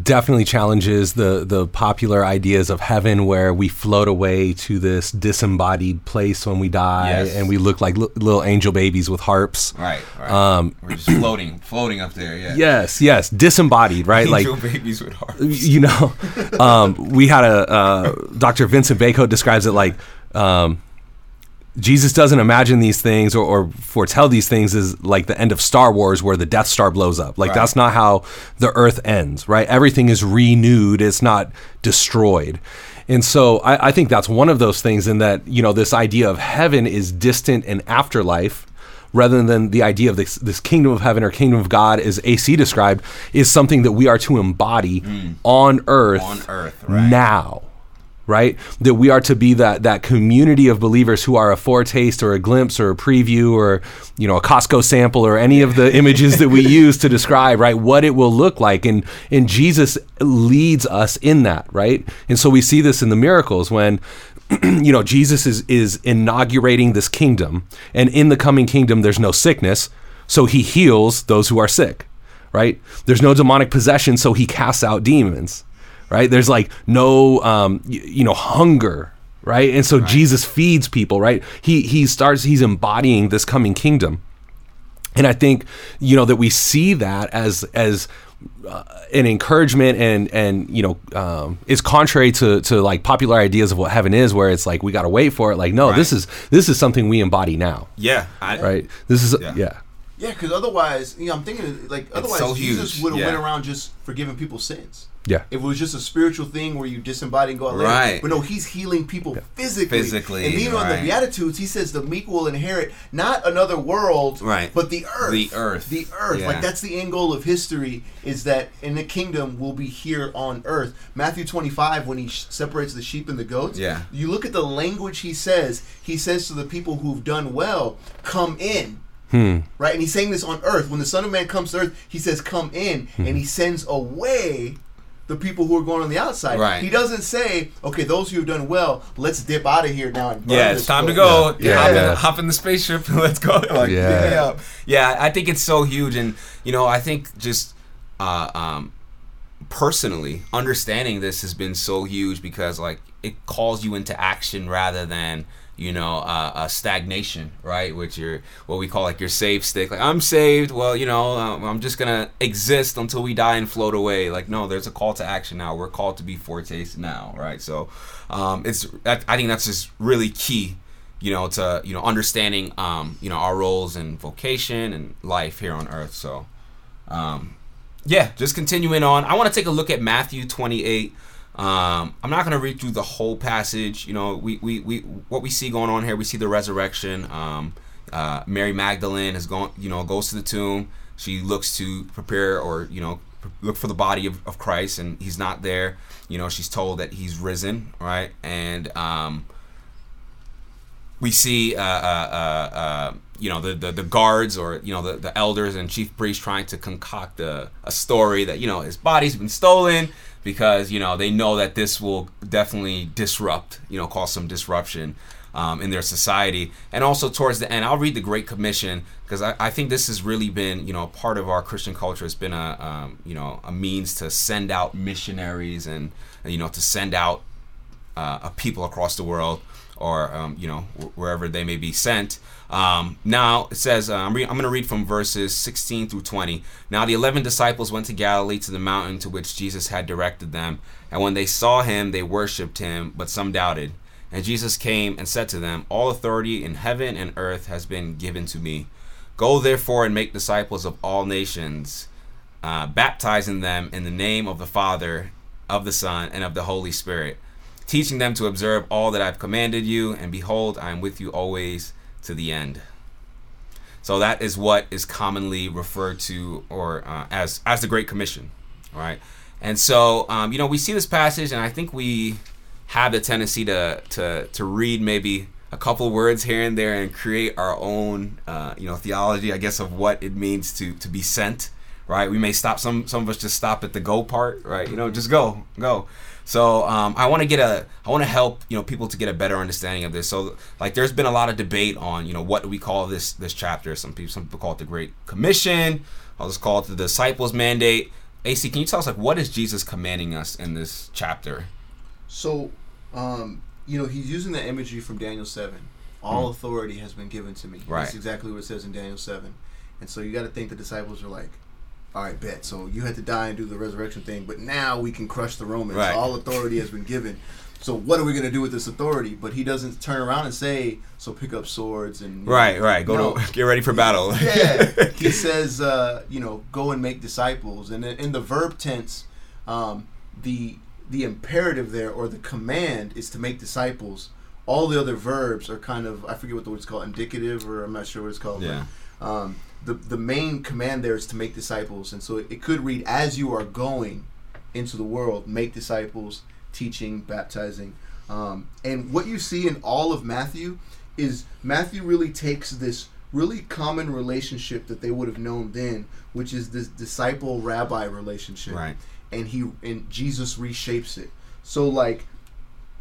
[0.01, 6.05] definitely challenges the the popular ideas of heaven, where we float away to this disembodied
[6.05, 7.35] place when we die, Yes.
[7.37, 9.73] and we look like li- little angel babies with harps.
[9.79, 10.31] Right, right.
[10.31, 12.55] Um, We're just floating, floating up there, yeah.
[12.57, 14.29] Yes, yes, disembodied, right?
[14.29, 15.41] like babies with hearts.
[15.41, 16.13] you know,
[16.61, 18.67] um, we had a uh, Dr.
[18.67, 19.95] Vincent Bacote describes it like
[20.35, 20.83] um,
[21.79, 25.61] Jesus doesn't imagine these things or, or foretell these things as like the end of
[25.61, 27.39] Star Wars where the Death Star blows up.
[27.39, 27.55] Like Right.
[27.55, 28.25] that's not how
[28.59, 29.67] the Earth ends, right?
[29.69, 32.61] Everything is renewed; it's not destroyed.
[33.09, 35.93] And so I, I think that's one of those things in that you know this
[35.95, 38.67] idea of heaven is distant and afterlife
[39.15, 42.19] rather than the idea of this, this kingdom of heaven or kingdom of God, as
[42.25, 43.05] AC described,
[43.35, 45.03] is something that we are to embody
[45.45, 46.25] on earth, Mm.
[46.31, 47.11] On earth, right.
[47.11, 47.61] now.
[48.25, 52.23] Right, that we are to be that that community of believers who are a foretaste
[52.23, 53.83] or a glimpse or a preview or
[54.17, 57.59] you know a Costco sample or any of the images that we use to describe
[57.59, 62.39] right what it will look like, and and Jesus leads us in that right, and
[62.39, 63.99] so we see this in the miracles when
[64.63, 69.33] you know Jesus is is inaugurating this kingdom, and in the coming kingdom there's no
[69.33, 69.91] sickness,
[70.27, 72.07] so he heals those who are sick,
[72.53, 72.81] right?
[73.07, 75.65] There's no demonic possession, so he casts out demons,
[76.13, 76.31] right?
[76.31, 79.75] There's like no um, y- you know hunger, right?
[79.75, 81.43] And so Jesus feeds people, right?
[81.63, 84.23] He he starts he's embodying this coming kingdom.
[85.15, 85.65] And I think
[86.01, 88.09] you know that we see that as as
[88.69, 93.73] uh, an encouragement and and you know um, is contrary to to like popular ideas
[93.73, 95.57] of what heaven is, where it's like we got to wait for it.
[95.57, 98.27] Like no, this is this is something we embody now, Yeah.
[98.41, 98.91] I, right?
[99.09, 99.55] This is Yeah.
[99.57, 99.81] yeah.
[100.19, 103.27] Yeah, because otherwise, you know, I'm thinking like otherwise so Jesus would have yeah.
[103.27, 105.09] went around just forgiving people's sins.
[105.25, 105.45] Yeah.
[105.53, 107.89] If it was just a spiritual thing where you disembody and go out later.
[107.89, 108.21] Right.
[108.21, 109.99] But no, he's healing people physically.
[110.01, 110.97] Physically, And even on the.
[111.03, 114.73] Beatitudes, he says the meek will inherit not another world, Right.
[114.75, 115.31] but the earth.
[115.31, 115.89] The earth.
[115.91, 116.41] The earth.
[116.41, 116.49] Yeah.
[116.49, 120.33] Like that's the end goal of history is that in the kingdom will be here
[120.35, 120.93] on earth.
[121.15, 124.03] Matthew 25, when he sh- separates the sheep and the goats, Yeah.
[124.11, 125.83] you look at the language he says.
[126.03, 128.99] He says to the people who've done well, come in.
[129.31, 129.61] Hmm.
[129.79, 129.93] Right?
[129.93, 130.91] And he's saying this on earth.
[130.91, 133.87] When the Son of Man comes to earth, he says, Come in, and he sends
[133.87, 134.75] away
[135.29, 136.59] the people who are going on the outside.
[136.59, 136.83] Right.
[136.83, 140.31] He doesn't say, Okay, those who have done well, let's dip out of here now
[140.31, 141.57] and Yeah, it's time to go.
[141.59, 141.77] Yeah.
[141.77, 142.11] hop, Yeah.
[142.11, 143.63] In, hop in the spaceship and let's go.
[143.71, 144.53] Like, Yeah.
[144.53, 145.17] pick yeah.
[145.19, 147.75] I think it's so huge, and you know, I think just
[148.21, 148.93] uh, um,
[149.69, 155.07] personally understanding this has been so huge because like it calls you into action rather
[155.07, 155.47] than
[155.83, 157.95] you know uh, a stagnation right?
[157.95, 159.91] Which you're what we call like your save stick.
[159.91, 160.71] Like i'm saved.
[160.71, 164.31] Well you know um, i'm just gonna exist until we die and float away.
[164.31, 165.75] Like no there's a call to action now.
[165.75, 167.61] We're called to be foretaste now right?
[167.61, 167.89] So
[168.31, 170.77] um, it's i think that's just really key
[171.21, 175.61] you know to you know understanding um, you know our roles and vocation and life
[175.61, 176.13] here on earth.
[176.13, 176.47] So
[177.09, 177.57] um,
[178.05, 179.25] yeah, just continuing on.
[179.25, 181.15] I want to take a look at Matthew 28.
[181.55, 184.07] Um, I'm not going to read through the whole passage.
[184.07, 187.31] You know, we, we, we what we see going on here, we see the resurrection.
[187.31, 187.75] Um,
[188.13, 190.89] uh, Mary Magdalene is going, you know, goes to the tomb.
[191.17, 193.21] She looks to prepare or you know
[193.61, 195.99] look for the body of, of Christ, and he's not there.
[196.29, 198.31] You know, she's told that he's risen, right?
[198.43, 199.45] And um,
[201.21, 205.03] we see uh, uh, uh, uh, you know the, the the guards or you know
[205.03, 208.81] the, the elders and chief priests trying to concoct a, a story that you know
[208.81, 210.09] his body's been stolen
[210.43, 215.15] because you know they know that this will definitely disrupt you know cause some disruption
[215.55, 216.73] um, in their society.
[216.93, 220.07] And also towards the end i'll read the great commission because I, I think this
[220.07, 223.35] has really been you know part of our christian culture it's been a um, you
[223.35, 226.13] know a means to send out missionaries and
[226.45, 227.43] you know to send out
[228.17, 229.61] uh, of people across the world
[230.03, 230.81] or um, you know
[231.15, 232.39] wherever they may be sent.
[232.69, 236.23] Um, now it says uh, I'm, re- I'm going to read from verses 16 through
[236.23, 240.07] 20 now the 11 disciples went to galilee to the mountain to which jesus had
[240.07, 240.79] directed them
[241.11, 243.93] and when they saw him they worshipped him but some doubted.
[244.31, 248.17] And jesus came and said to them all authority in heaven and earth has been
[248.17, 248.87] given to me.
[249.37, 252.09] Go therefore and make disciples of all nations
[252.63, 255.33] uh, baptizing them in the name of the Father,
[255.69, 257.37] of the Son, and of the Holy Spirit,
[257.87, 261.31] teaching them to observe all that I've commanded you, and behold, I am with you
[261.31, 261.93] always
[262.23, 262.81] to the end.
[264.03, 268.51] So that is what is commonly referred to or uh, as as the Great Commission,
[268.93, 269.21] right?
[269.61, 272.37] And so um, you know we see this passage, and I think we
[272.89, 277.13] have the tendency to to to read maybe a couple words here and there and
[277.13, 281.09] create our own uh, you know theology, I guess, of what it means to to
[281.09, 281.71] be sent,
[282.09, 282.31] right?
[282.31, 284.89] We may stop some some of us just stop at the go part, right?
[284.89, 286.09] You know, just go go.
[286.45, 289.17] So um, I want to get a, I want to help you know people to
[289.17, 290.29] get a better understanding of this.
[290.29, 293.07] So like, there's been a lot of debate on you know what do we call
[293.07, 293.95] this this chapter.
[293.95, 296.05] Some people some people call it the Great Commission.
[296.41, 298.13] Others call it the Disciples' Mandate.
[298.45, 301.67] AC, can you tell us like what is Jesus commanding us in this chapter?
[302.27, 302.73] So,
[303.15, 305.75] um, you know, he's using the imagery from Daniel 7.
[306.23, 307.81] All authority has been given to me.
[307.87, 308.05] Right.
[308.05, 309.53] That's exactly what it says in Daniel 7.
[310.01, 311.51] And so you got to think the disciples are like,
[312.15, 312.65] all right, bet.
[312.65, 315.57] So you had to die and do the resurrection thing, but now we can crush
[315.57, 315.97] the Romans.
[315.99, 316.15] Right.
[316.15, 317.39] All authority has been given.
[317.81, 319.35] So what are we going to do with this authority?
[319.35, 322.41] But he doesn't turn around and say, so pick up swords and...
[322.41, 323.05] you know, Right, right.
[323.05, 323.35] Go no.
[323.35, 324.33] to get ready for battle.
[324.37, 328.79] yeah, he says, uh, you know, go and make disciples, and in in the verb
[328.79, 329.25] tense,
[329.67, 330.07] um,
[330.41, 330.77] the
[331.11, 334.31] the imperative there or the command is to make disciples.
[334.65, 337.83] All the other verbs are kind of I forget what the word's called, indicative, or
[337.83, 338.61] I'm not sure what it's called.
[338.61, 338.85] but, Yeah.
[339.21, 342.81] um, the the main command there is to make disciples, and so it, it could
[342.85, 344.27] read as you are going
[344.75, 346.43] into the world, make disciples,
[346.73, 347.95] teaching, baptizing,
[348.31, 350.79] um, and what you see in all of Matthew
[351.17, 356.53] is Matthew really takes this really common relationship that they would have known then, which
[356.53, 358.97] is this disciple rabbi relationship, Right.
[359.31, 361.31] and he and Jesus reshapes it.
[361.63, 362.27] So like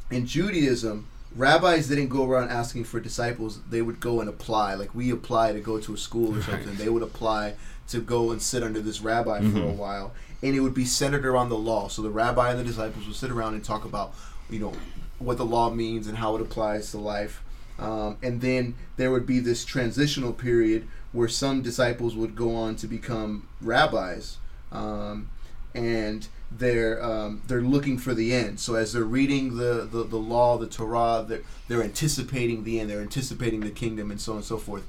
[0.10, 3.60] in Judaism, rabbis didn't go around asking for disciples.
[3.70, 4.76] They would go and apply.
[4.76, 6.76] Like we apply to go to a school or something.
[6.76, 7.56] They would apply
[7.90, 10.14] to go and sit under this rabbi for a while.
[10.44, 11.88] And it would be centered around the law.
[11.88, 14.14] So the rabbi and the disciples would sit around and talk about,
[14.50, 14.74] you know,
[15.20, 17.44] what the law means and how it applies to life.
[17.78, 22.76] Um, and then there would be this transitional period where some disciples would go on
[22.78, 24.38] to become rabbis.
[24.72, 25.30] Um,
[25.74, 28.60] and they're um, they're looking for the end.
[28.60, 32.90] So as they're reading the, the, the law, the Torah, they're, they're anticipating the end.
[32.90, 34.88] They're anticipating the kingdom, and so on and so forth.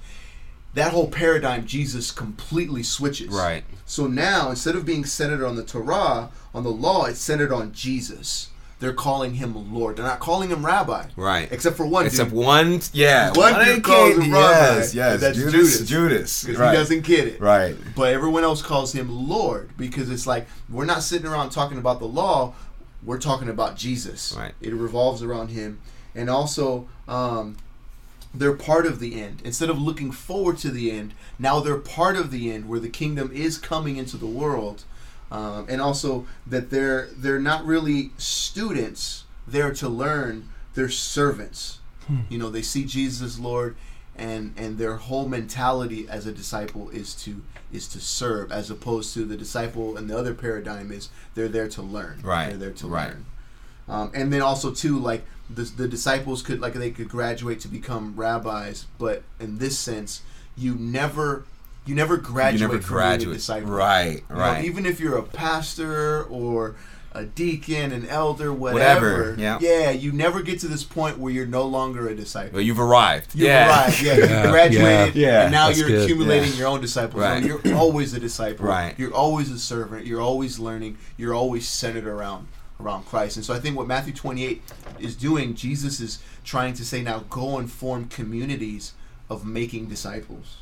[0.74, 3.28] That whole paradigm, Jesus completely switches.
[3.28, 3.64] Right.
[3.84, 7.72] So now, instead of being centered on the Torah, on the law, it's centered on
[7.72, 8.48] Jesus.
[8.82, 9.94] They're calling him Lord.
[9.94, 11.06] They're not calling him Rabbi.
[11.14, 11.46] Right.
[11.52, 12.38] Except for one Except dude.
[12.38, 15.88] one, yeah, One dude ain't calls him Rabbi, Yes, yes, that's Judas, Judas.
[15.88, 17.40] Judas, Because right, he doesn't get it.
[17.40, 21.78] right, But everyone else calls him Lord because it's like we're not sitting around talking
[21.78, 22.54] about the law,
[23.04, 24.34] we're talking about Jesus.
[24.36, 24.52] Right.
[24.60, 25.78] It revolves around him.
[26.16, 27.58] And also, um,
[28.34, 29.42] they're part of the end.
[29.44, 32.88] Instead of looking forward to the end, now they're part of the end where the
[32.88, 34.82] kingdom is coming into the world.
[35.32, 41.78] Um, and also that they're they're not really students there to learn, they're servants.
[42.28, 43.74] You know, they see Jesus Lord
[44.14, 47.42] and and their whole mentality as a disciple is to
[47.72, 51.68] is to serve as opposed to the disciple and the other paradigm is they're there
[51.68, 52.20] to learn.
[52.22, 53.08] Right, They're there to right.
[53.08, 53.24] learn.
[53.88, 57.68] Um, and then also too like the, the disciples could like they could graduate to
[57.68, 60.22] become rabbis but in this sense
[60.56, 61.44] you never
[61.86, 63.36] you never graduate you never from being a graduate.
[63.38, 64.64] disciple Right, You know, right.
[64.64, 66.76] even if you're a pastor or
[67.14, 69.58] a deacon an elder Whatever, whatever, yeah.
[69.60, 72.80] yeah you never get to this point where you're no longer a disciple Well, you've
[72.80, 73.34] arrived.
[73.34, 73.68] You've yeah.
[73.68, 74.14] arrived, yeah.
[74.44, 75.28] You graduated, yeah.
[75.30, 76.04] Yeah, and now that's you're good.
[76.04, 76.56] accumulating Yeah.
[76.58, 77.20] your own disciples.
[77.22, 77.42] Right.
[77.44, 78.64] No, you're always a disciple.
[78.66, 78.94] Right.
[78.98, 80.06] You're always a servant.
[80.06, 80.96] You're always learning.
[81.18, 82.48] You're always centered around
[82.80, 83.36] around Christ.
[83.36, 84.62] And so I think what Matthew 28
[84.98, 88.94] is doing, Jesus is trying to say now, go and form communities
[89.30, 90.56] of making disciples.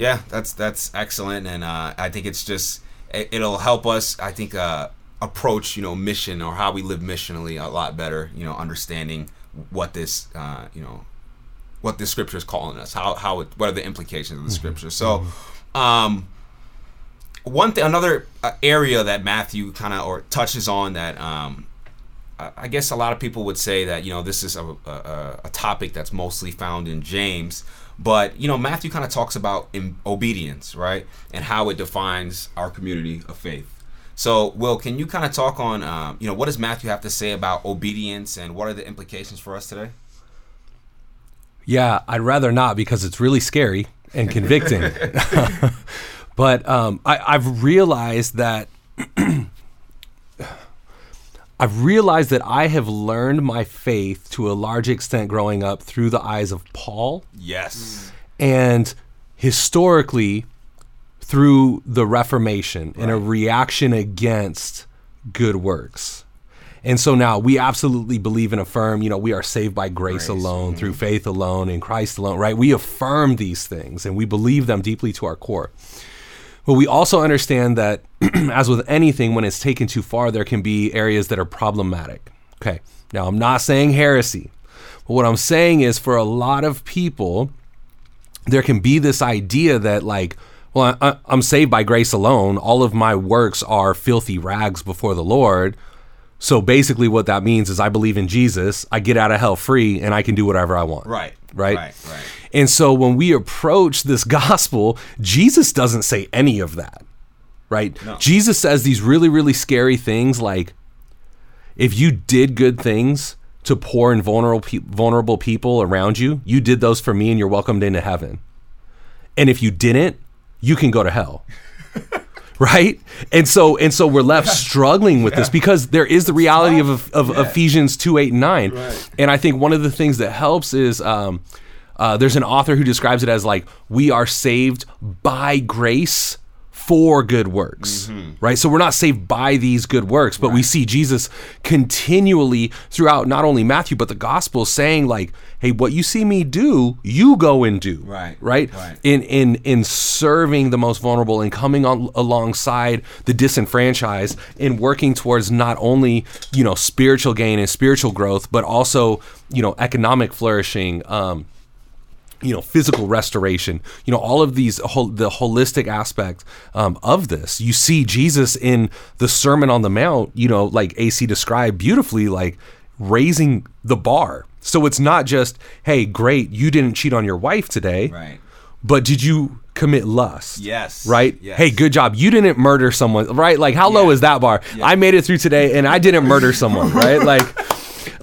[0.00, 2.80] Yeah, that's that's excellent, and uh, I think it's just
[3.12, 4.18] it, it'll help us.
[4.18, 4.88] I think uh,
[5.20, 8.30] approach you know mission or how we live missionally a lot better.
[8.34, 9.28] You know, understanding
[9.68, 11.04] what this uh, you know
[11.82, 12.94] what the scripture is calling us.
[12.94, 14.88] How how it, what are the implications of the scripture?
[14.88, 15.26] So,
[15.74, 16.28] um,
[17.44, 21.66] one thing, another uh, area that Matthew kind of or touches on that um,
[22.38, 24.64] I I guess a lot of people would say that you know this is a,
[24.86, 27.64] a, a topic that's mostly found in James,
[28.00, 29.68] but you know Matthew kind of talks about
[30.06, 33.76] obedience, right, and how it defines our community of faith.
[34.14, 37.02] So, Will, can you kind of talk on um, you know what does Matthew have
[37.02, 39.90] to say about obedience and what are the implications for us today?
[41.66, 44.82] Yeah, I'd rather not because it's really scary and convicting.
[46.36, 48.68] but um, I, I've realized that
[51.60, 56.08] I've realized that I have learned my faith to a large extent growing up through
[56.08, 58.10] the eyes of Paul Yes.
[58.38, 58.92] and
[59.36, 60.46] historically
[61.20, 64.86] through the Reformation and a reaction against
[65.34, 66.24] good works.
[66.82, 70.26] And so now we absolutely believe and affirm, you know, we are saved by grace,
[70.26, 70.98] Grace, alone, through mm-hmm.
[70.98, 72.56] faith alone, in Christ alone, right?
[72.56, 75.70] We affirm these things and we believe them deeply to our core.
[76.66, 78.02] But we also understand that,
[78.34, 82.30] as with anything, when it's taken too far, there can be areas that are problematic.
[82.62, 82.80] Okay.
[83.12, 84.50] Now, I'm not saying heresy,
[85.06, 87.50] but what I'm saying is for a lot of people,
[88.46, 90.36] there can be this idea that, like,
[90.72, 92.56] well, I, I'm saved by grace alone.
[92.56, 95.76] All of my works are filthy rags before the Lord.
[96.38, 99.56] So basically, what that means is I believe in Jesus, I get out of hell
[99.56, 101.06] free, and I can do whatever I want.
[101.06, 101.34] Right.
[101.52, 101.76] Right.
[101.76, 101.94] Right.
[102.08, 102.24] Right.
[102.52, 107.04] And so when we approach this gospel, Jesus doesn't say any of that,
[107.68, 107.96] right?
[108.04, 108.16] No.
[108.18, 110.72] Jesus says these really, really scary things like,
[111.76, 116.60] if you did good things to poor and vulnerable, pe- vulnerable people around you, you
[116.60, 118.40] did those for me and you're welcomed into heaven.
[119.36, 120.16] And if you didn't,
[120.60, 121.44] you can go to hell.
[122.60, 123.00] right
[123.32, 127.10] and so and so we're left struggling with this because there is the reality of,
[127.12, 128.78] of ephesians 2 8 and 9
[129.18, 131.42] and i think one of the things that helps is um,
[132.00, 134.84] uh, there's an author who describes it as like we are saved
[135.22, 136.36] by grace
[136.70, 138.08] for good works
[138.40, 138.58] right?
[138.58, 141.28] So we're not saved by these good works but we see jesus
[141.62, 146.42] continually throughout not only matthew but the gospel saying like hey what you see me
[146.42, 148.72] do you go and do Right, right?
[148.72, 148.98] Right.
[149.02, 155.14] in in in serving the most vulnerable and coming on alongside the disenfranchised and working
[155.14, 160.32] towards not only you know spiritual gain and spiritual growth but also you know economic
[160.32, 161.44] flourishing um
[162.42, 167.60] you know physical restoration you know all of these the holistic aspect um, of this.
[167.60, 172.28] You see jesus in the sermon on the mount you know like ac described beautifully
[172.28, 172.58] like
[172.98, 174.46] raising the bar.
[174.60, 178.38] So it's not just hey great you didn't cheat on your wife today Right.
[178.84, 180.58] but did you commit lust?
[180.58, 181.06] Yes.
[181.06, 181.38] right?
[181.40, 181.56] Yes.
[181.56, 182.14] hey good job.
[182.14, 183.58] You didn't murder someone right?
[183.58, 184.60] Like how low is that bar?
[184.82, 187.20] I made it through today and i didn't murder someone right?
[187.34, 187.46] Like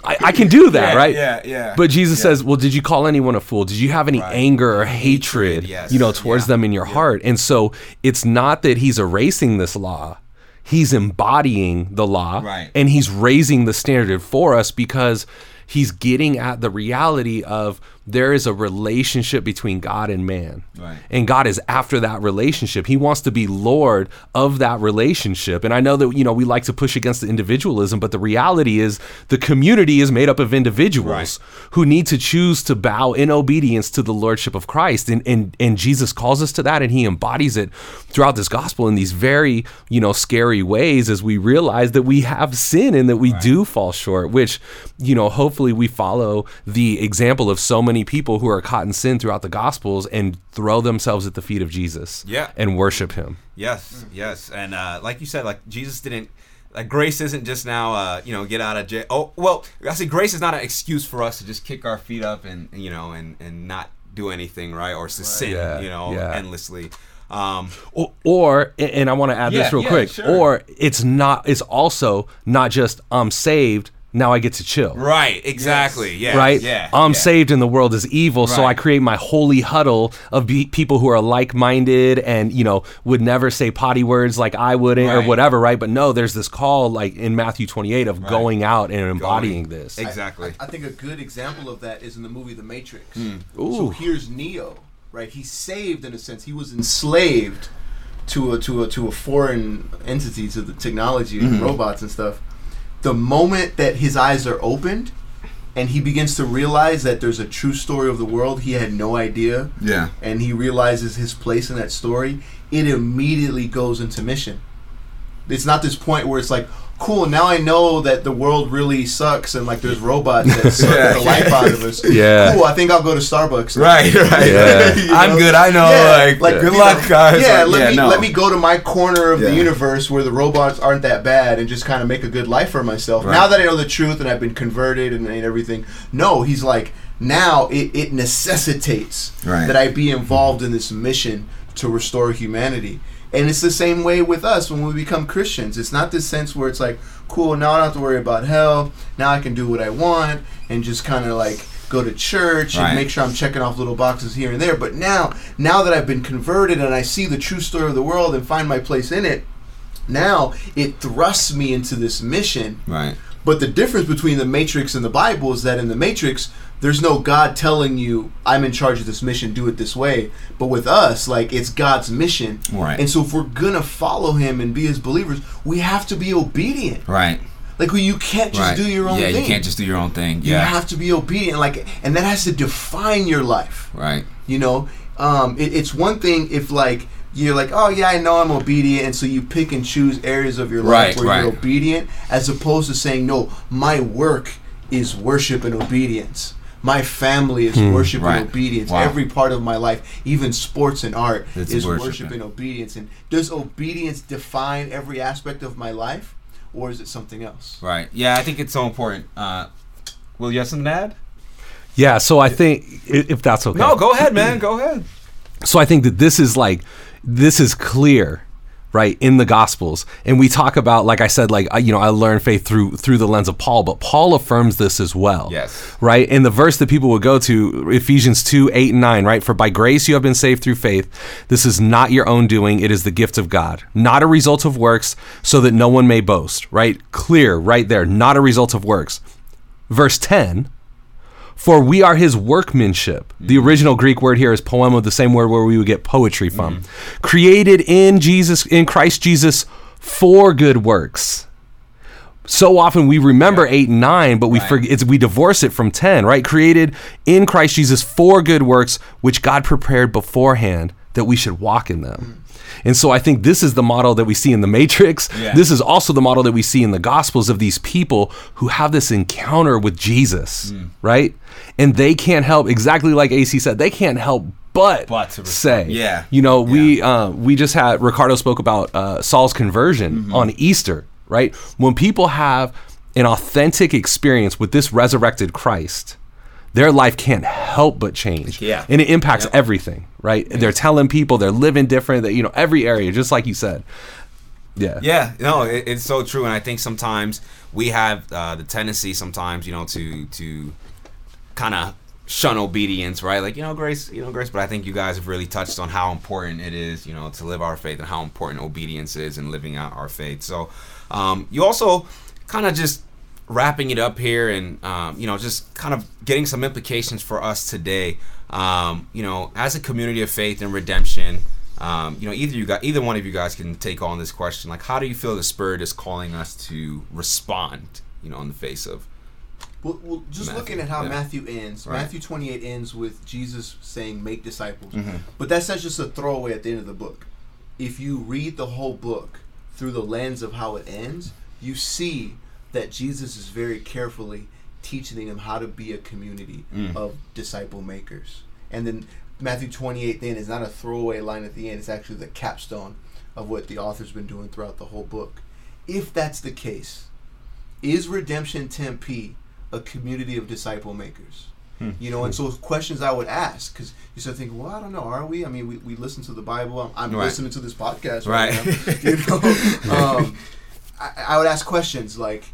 [0.03, 1.15] I, I can do that Yeah, right?
[1.15, 2.23] yeah, yeah, but jesus yeah.
[2.23, 3.65] says well did you call anyone a fool?
[3.65, 4.33] Did you have any Right.
[4.35, 7.21] anger or hatred, yes, you know towards yeah, them in your heart?
[7.23, 7.71] And so
[8.03, 10.17] it's not that he's erasing this law.
[10.63, 12.69] He's embodying the law Right.
[12.75, 15.25] and he's raising the standard for us because
[15.65, 20.63] he's getting at the reality of there is a relationship between God and man.
[20.77, 20.97] Right.
[21.11, 22.87] And God is after that relationship.
[22.87, 25.65] He wants to be Lord of that relationship.
[25.65, 28.19] And I know that, you know, we like to push against the individualism, but the
[28.19, 31.39] reality is the community is made up of individuals Right.
[31.71, 35.09] who need to choose to bow in obedience to the Lordship of Christ.
[35.09, 38.87] And, and, and Jesus calls us to that and he embodies it throughout this gospel
[38.87, 43.09] in these very, you know, scary ways as we realize that we have sin and
[43.09, 44.61] that we do fall short, which,
[44.97, 48.85] you know, hopefully we follow the example of so many many people who are caught
[48.85, 52.51] in sin throughout the Gospels and throw themselves at the feet of Jesus, Yeah.
[52.55, 53.37] and worship Him.
[53.55, 56.29] Yes, yes, and uh, like you said, like Jesus didn't.
[56.75, 59.05] Like grace isn't just now, uh, you know, get out of jail.
[59.09, 61.97] Oh, well, I say grace is not an excuse for us to just kick our
[61.97, 65.79] feet up and you know and and not do anything, right, or to sin, Yeah,
[65.79, 66.35] you know, yeah.
[66.35, 66.91] endlessly.
[67.31, 70.09] Um, Or, or and I want to add Yeah, this real yeah, quick.
[70.09, 70.29] sure.
[70.29, 71.49] Or it's not.
[71.49, 73.89] It's also not just I'm saved.
[74.13, 74.95] Now I get to chill.
[74.95, 76.15] right, exactly.
[76.15, 76.59] Yeah, right?
[76.61, 77.17] Yeah, I'm yeah.
[77.19, 80.97] saved and the world is evil, so I create my holy huddle of be- people
[80.99, 85.07] who are like-minded and you know would never say potty words like I would or
[85.19, 85.27] Right.
[85.27, 85.77] whatever, right?
[85.77, 89.81] But no, there's this call like in Matthew 28 of going out and embodying Going.
[89.81, 89.97] this.
[89.97, 90.53] Exactly.
[90.59, 93.05] I, I think a good example of that is in the movie The Matrix.
[93.13, 93.37] Hmm.
[93.55, 93.89] So Ooh.
[93.91, 94.77] here's Neo,
[95.11, 95.29] right?
[95.29, 96.45] He's saved in a sense.
[96.45, 97.69] He was enslaved
[98.27, 101.53] to a to a to a foreign entity, to the technology Mm-hmm.
[101.55, 102.41] and robots and stuff.
[103.01, 105.11] The moment that his eyes are opened
[105.75, 108.91] and he begins to realize that there's a true story of the world he had
[108.93, 110.09] no idea Yeah.
[110.21, 112.39] and he realizes his place in that story,
[112.71, 114.59] it immediately goes into mission.
[115.47, 116.67] It's not this point where it's like,
[116.99, 120.95] cool, now I know that the world really sucks and like there's robots that suck
[120.95, 121.13] Yeah.
[121.13, 122.03] the life out of us.
[122.09, 122.53] Yeah.
[122.53, 123.77] Cool, I think I'll go to Starbucks.
[123.77, 123.83] now.
[123.87, 124.47] Right, right.
[124.51, 124.95] Yeah.
[125.07, 125.37] You I'm know?
[125.37, 125.55] good.
[125.55, 125.89] I know.
[125.89, 127.41] Yeah, like, good luck, know, guys.
[127.41, 128.07] Yeah, Like, let me no.
[128.07, 129.49] let me go to my corner of Yeah.
[129.49, 132.47] the universe where the robots aren't that bad and just kind of make a good
[132.47, 133.25] life for myself.
[133.25, 133.31] Right.
[133.33, 136.63] Now that I know the truth and I've been converted and, and everything, no, he's
[136.63, 139.65] like now it, it necessitates Right.
[139.67, 142.99] that I be involved in this mission to restore humanity.
[143.37, 145.77] And it's the same way with us when we become Christians.
[145.77, 148.45] It's not this sense where it's like, cool, now I don't have to worry about
[148.45, 148.91] hell.
[149.17, 152.77] Now I can do what I want and just kind of like go to church
[152.77, 152.87] Right.
[152.87, 154.75] and make sure I'm checking off little boxes here and there.
[154.75, 158.01] But now, now that I've been converted and I see the true story of the
[158.03, 159.45] world and find my place in it,
[160.07, 162.81] now it thrusts me into this mission.
[162.87, 163.15] Right.
[163.45, 166.49] But the difference between the Matrix and the Bible is that in the Matrix,
[166.79, 170.31] there's no God telling you, I'm in charge of this mission, do it this way.
[170.59, 172.59] But with us, like, it's God's mission.
[172.71, 172.99] Right.
[172.99, 176.15] And so if we're going to follow Him and be His believers, we have to
[176.15, 177.07] be obedient.
[177.07, 177.39] Right.
[177.79, 178.77] Like, you can't just right.
[178.77, 179.41] do your own yeah, thing.
[179.41, 180.41] you can't just do your own thing.
[180.43, 181.59] You have to be obedient.
[181.59, 183.89] Like, and that has to define your life.
[183.93, 184.25] right.
[184.47, 188.37] You know, um, it, it's one thing if like you're like, oh yeah, I know
[188.37, 191.41] I'm obedient, and so you pick and choose areas of your Right, life where right.
[191.43, 194.53] you're obedient, as opposed to saying, no, my work
[194.89, 196.53] is worship and obedience.
[196.87, 198.39] My family is worship Hmm, right.
[198.41, 198.89] and obedience.
[198.91, 199.01] Wow.
[199.09, 202.43] Every part of my life, even sports and art, It's is worship worship, and- and
[202.43, 202.95] obedience.
[202.95, 206.33] And does obedience define every aspect of my life,
[206.73, 207.77] or is it something else?
[207.81, 208.07] Right.
[208.13, 209.25] Yeah, I think it's so important.
[209.35, 209.65] Uh,
[210.39, 211.15] Will you have something to add?
[211.95, 213.79] Yeah, so I think if that's okay.
[213.79, 214.59] No, go ahead, man.
[214.59, 215.03] Go ahead.
[215.65, 216.79] so I think that this is like
[217.23, 218.43] this is clear
[218.93, 220.05] right in the gospels.
[220.25, 223.17] And we talk about like I said like you know I learned faith through through
[223.17, 225.49] the lens of Paul but Paul affirms this as well.
[225.51, 225.97] Yes.
[226.01, 226.27] right?
[226.29, 229.43] And the verse that people would go to Ephesians 2 8 and 9 right?
[229.43, 231.09] For by grace you have been saved through faith.
[231.47, 232.79] This is not your own doing.
[232.79, 233.83] It is the gift of God.
[233.93, 236.71] Not a result of works so that no one may boast.
[236.71, 236.99] Right?
[237.11, 238.05] Clear right there.
[238.05, 239.21] Not a result of works.
[239.89, 240.69] Verse 10
[241.57, 243.33] for we are his workmanship.
[243.39, 243.65] The mm.
[243.65, 246.81] original Greek word here is poiema, the same word where we would get poetry from.
[246.81, 247.21] Mm.
[247.21, 249.65] Created in Jesus, in Christ Jesus,
[249.99, 251.47] for good works.
[252.45, 254.69] So often we remember eight and nine, but we Right.
[254.69, 256.45] forget we divorce it from ten, right?
[256.45, 256.95] Created
[257.25, 262.01] in Christ Jesus for good works, which God prepared beforehand that we should walk in
[262.01, 262.37] them.
[262.45, 262.46] Mm.
[262.85, 265.29] And so I think this is the model that we see in the Matrix.
[265.39, 265.53] Yeah.
[265.55, 268.67] This is also the model that we see in the Gospels of these people who
[268.67, 270.89] have this encounter with Jesus, Mm.
[271.01, 271.35] right?
[271.77, 276.25] And they can't help, exactly like AC said, they can't help but, But say, Yeah.
[276.29, 280.35] you know, we uh, we just had Ricardo spoke about uh, Saul's conversion Mm-hmm.
[280.35, 281.55] on Easter, right?
[281.77, 282.73] When people have
[283.15, 286.15] an authentic experience with this resurrected Christ,
[286.73, 288.61] their life can't help but change.
[288.61, 288.85] Yeah.
[288.89, 289.55] And it impacts Yep.
[289.55, 290.47] everything, right?
[290.49, 293.83] They're telling people they're living different, that you know, every area, just like you said.
[294.75, 294.99] Yeah.
[295.01, 297.41] Yeah, no, it, it's so true, and I think sometimes
[297.73, 300.71] we have uh, the tendency, sometimes you know, to to
[301.55, 301.95] kind of
[302.27, 303.39] shun obedience, right?
[303.39, 304.51] Like you know, grace, you know, grace.
[304.51, 307.29] But I think you guys have really touched on how important it is, you know,
[307.31, 310.43] to live our faith and how important obedience is in living out our faith.
[310.43, 310.69] So,
[311.09, 312.05] um, you also
[312.45, 313.01] kind of just
[313.47, 317.41] wrapping it up here, and um, you know, just kind of getting some implications for
[317.41, 318.17] us today.
[318.49, 321.39] Um, you know, as a community of faith and redemption.
[321.79, 324.31] Um, you know, either you got either one of you guys can take on this
[324.31, 324.69] question.
[324.69, 328.01] Like, how do you feel the Spirit is calling us to respond?
[328.23, 329.05] You know, in the face of
[329.83, 331.09] Well, well just Matthew, looking at how yeah.
[331.09, 332.01] Matthew ends, Right.
[332.01, 334.93] Matthew 28 ends with Jesus saying, make disciples.
[334.93, 335.17] Mm-hmm.
[335.37, 337.27] But that's not just a throwaway at the end of the book.
[337.77, 339.39] If you read the whole book
[339.75, 341.31] through the lens of how it ends,
[341.61, 342.37] you see
[342.71, 344.47] that Jesus is very carefully
[344.81, 346.95] teaching them how to be a community Mm.
[346.95, 348.43] of disciple makers.
[348.71, 349.07] And then
[349.39, 352.95] Matthew 28 then is not a throwaway line at the end, it's actually the capstone
[353.35, 355.41] of what the author's been doing throughout the whole book.
[355.87, 357.05] If that's the case,
[357.81, 359.35] is Redemption Tempe
[359.71, 361.47] a community of disciple makers?
[361.79, 361.91] Hmm.
[361.99, 364.91] You know, and so questions I would ask because you start thinking, well, I don't
[364.91, 365.45] know, are we?
[365.45, 366.81] I mean, we, we listen to the Bible.
[366.81, 367.25] I'm, I'm Right.
[367.25, 369.03] listening to this podcast right, Right.
[369.03, 369.11] now.
[369.11, 370.37] You know, um,
[370.99, 372.45] I, I would ask questions like,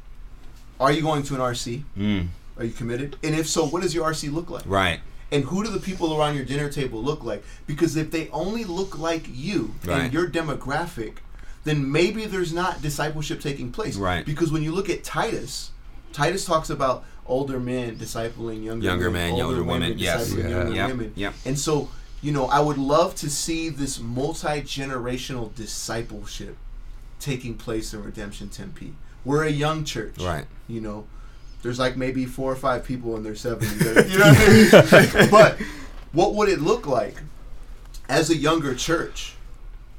[0.80, 1.84] are you going to an RC?
[1.98, 3.18] Mm, Are you committed?
[3.24, 4.64] And if so, what does your RC look like?
[4.66, 5.00] right.
[5.32, 7.44] And who do the people around your dinner table look like?
[7.66, 10.02] Because if they only look like you Right.
[10.02, 11.14] and your demographic,
[11.64, 13.96] then maybe there's not discipleship taking place.
[13.96, 14.24] Right.
[14.24, 15.72] Because when you look at Titus,
[16.12, 20.30] Titus talks about older men discipling younger, Younger men, younger women, yes.
[20.30, 20.50] discipling Yeah.
[20.50, 21.12] younger Yep, women.
[21.16, 21.34] yep.
[21.46, 21.90] And so,
[22.22, 26.58] you know, I would love to see this multi generational discipleship
[27.20, 28.94] taking place in Redemption Tempe.
[29.26, 30.16] We're a young church.
[30.20, 30.46] Right.
[30.68, 31.06] You know,
[31.62, 34.10] there's like maybe four or five people in their 70s.
[34.12, 35.30] you know what I mean?
[35.32, 35.58] but
[36.12, 37.16] what would it look like
[38.10, 39.36] as a younger church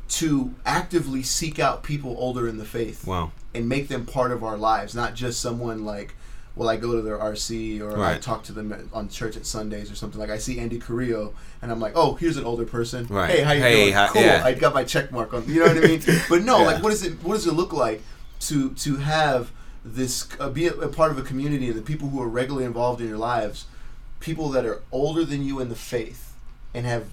[0.09, 3.33] to actively seek out people older in the faith Wow.
[3.55, 6.15] and make them part of our lives, not just someone like,
[6.55, 9.91] well, I go to their RC or I talk to them on church at Sundays
[9.91, 10.21] or something.
[10.21, 13.07] Like I see Andy Carrillo and I'm like, oh, here's an older person.
[13.09, 13.31] Right.
[13.31, 13.95] Hey, how you Hey, doing?
[13.95, 14.23] hi- cool.
[14.23, 14.43] yeah.
[14.45, 15.49] I got my check mark on.
[15.49, 16.03] You know what I mean?
[16.29, 16.67] But no, Yeah.
[16.67, 17.15] like, what does it?
[17.25, 18.03] What does it look like
[18.49, 19.51] to to have
[19.85, 22.65] this uh, be a, a part of a community and the people who are regularly
[22.65, 23.67] involved in your lives,
[24.21, 26.35] people that are older than you in the faith
[26.73, 27.07] and have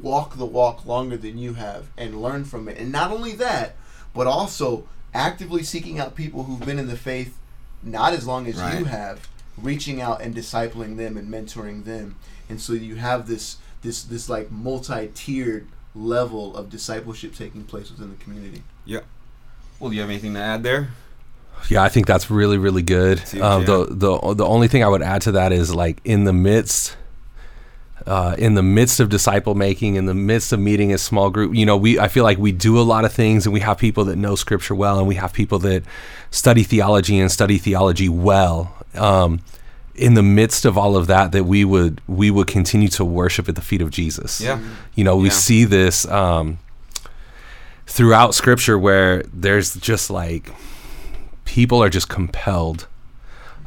[0.00, 2.76] walked the walk longer than you have and learn from it.
[2.78, 3.76] And not only that,
[4.12, 7.38] but also actively seeking out people who've been in the faith
[7.82, 8.78] not as long as Right.
[8.80, 12.16] you have, reaching out and discipling them and mentoring them.
[12.48, 18.10] And so you have this this this like multi-tiered level of discipleship taking place within
[18.10, 18.62] the community.
[18.84, 19.00] Yeah.
[19.80, 20.88] Well, do you have anything to add there?
[21.68, 23.18] Yeah, I think that's really really good.
[23.40, 26.32] Um, the the the only thing I would add to that is like in the
[26.32, 26.96] midst.
[28.06, 31.52] Uh, in the midst of disciple making, in the midst of meeting a small group,
[31.56, 33.78] you know, we I feel like we do a lot of things, and we have
[33.78, 35.82] people that know Scripture well, and we have people that
[36.30, 38.76] study theology and study theology well.
[38.94, 39.40] Um,
[39.96, 43.48] in the midst of all of that, that we would we would continue to worship
[43.48, 44.40] at the feet of Jesus.
[44.40, 44.60] Yeah.
[44.94, 45.32] You know, we Yeah.
[45.34, 46.58] see this um,
[47.86, 50.52] throughout Scripture where there's just like
[51.44, 52.86] people are just compelled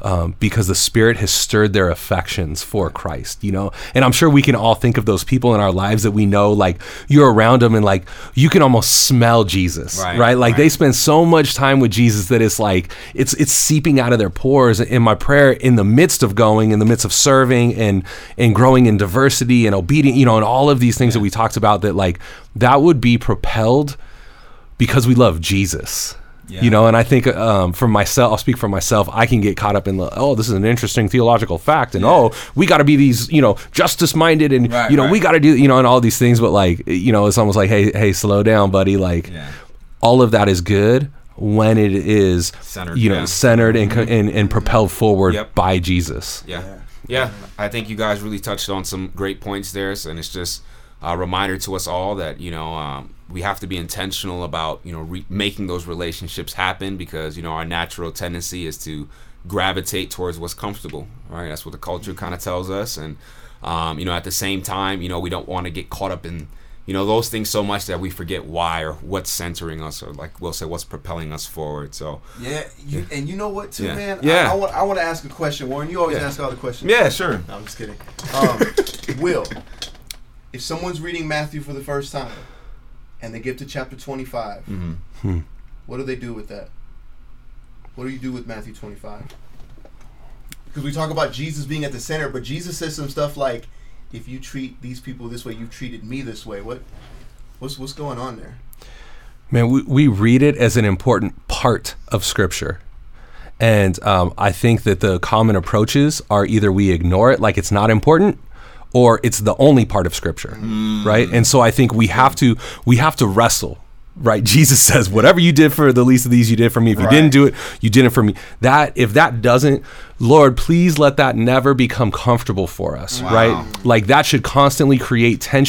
[0.02, 3.70] um, because the Spirit has stirred their affections for Christ, you know?
[3.94, 6.26] And I'm sure we can all think of those people in our lives that we
[6.26, 10.38] know, like, you're around them and, like, you can almost smell Jesus, Right, right?
[10.38, 14.12] Like, they spend so much time with Jesus that it's like, it's, it's seeping out
[14.12, 14.80] of their pores.
[14.80, 18.04] In my prayer, in the midst of going, in the midst of serving and,
[18.38, 21.30] and growing in diversity and obedience, you know, and all of these things that we
[21.30, 22.20] talked about, that, like,
[22.56, 23.96] that would be propelled
[24.80, 26.16] because we love Jesus.
[26.48, 26.62] Yeah.
[26.62, 29.08] You know, and I think um, for myself, I'll speak for myself.
[29.12, 32.04] I can get caught up in the oh, this is an interesting theological fact, and
[32.04, 35.20] oh, we got to be these, you know, justice minded, and Right, you know, we
[35.20, 36.40] got to do, you know, and all these things.
[36.40, 38.96] But like, you know, it's almost like, hey, hey, slow down, buddy.
[38.96, 39.48] Like, Yeah.
[40.00, 43.24] all of that is good when it is Centered, you know, yeah.
[43.26, 45.54] centered and, co- and and propelled forward Yep.
[45.54, 46.42] by Jesus.
[46.48, 46.80] Yeah.
[47.06, 47.30] yeah.
[47.58, 49.90] I think you guys really touched on some great points there.
[49.92, 50.62] And it's just
[51.02, 54.80] a reminder to us all that, you know, um, we have to be intentional about,
[54.84, 59.08] you know, re- making those relationships happen because, you know, our natural tendency is to
[59.46, 61.48] gravitate towards what's comfortable, right?
[61.48, 62.96] That's what the culture kind of tells us.
[62.96, 63.16] And,
[63.62, 66.10] um, you know, at the same time, you know, we don't want to get caught
[66.10, 66.48] up in,
[66.86, 70.12] you know, those things so much that we forget why or what's centering us or,
[70.12, 71.94] like we'll say, what's propelling us forward.
[71.94, 73.94] So, Yeah, you, and you know what, too, Yeah.
[73.94, 74.18] man?
[74.22, 74.48] Yeah.
[74.50, 75.88] I, I, want, I want to ask a question, Warren.
[75.88, 76.26] You always Yeah.
[76.26, 76.90] ask all the questions.
[76.90, 77.40] yeah, sure.
[77.48, 77.96] No, I'm just kidding.
[78.34, 78.60] Um,
[79.22, 79.44] Will,
[80.52, 82.32] if someone's reading Matthew for the first time
[83.22, 85.40] and they get to chapter 25, hmm
[85.86, 86.68] what do they do with that?
[87.96, 89.24] What do you do with Matthew 25?
[90.66, 93.66] Because we talk about Jesus being at the center, but Jesus says some stuff like,
[94.12, 96.82] "If you treat these people this way, you've treated me this way." What,
[97.58, 98.58] what's what's going on there?
[99.50, 102.78] Man, we, we read it as an important part of Scripture.
[103.58, 107.72] And um, I think that the common approaches are either we ignore it like it's
[107.72, 108.38] not important
[108.92, 111.04] or it's the only part of Scripture, mm.
[111.04, 111.28] right?
[111.32, 113.78] And so I think we have to we have to wrestle,
[114.16, 114.42] right?
[114.54, 116.92] Jesus says, "Whatever you did for the least of these, you did for me.
[116.92, 117.10] If you Right.
[117.12, 119.82] didn't do it, you did it for me." That if that doesn't,
[120.18, 123.32] Lord, please let that never become comfortable for us, Wow.
[123.34, 123.84] right?
[123.84, 125.60] Like that should constantly create tension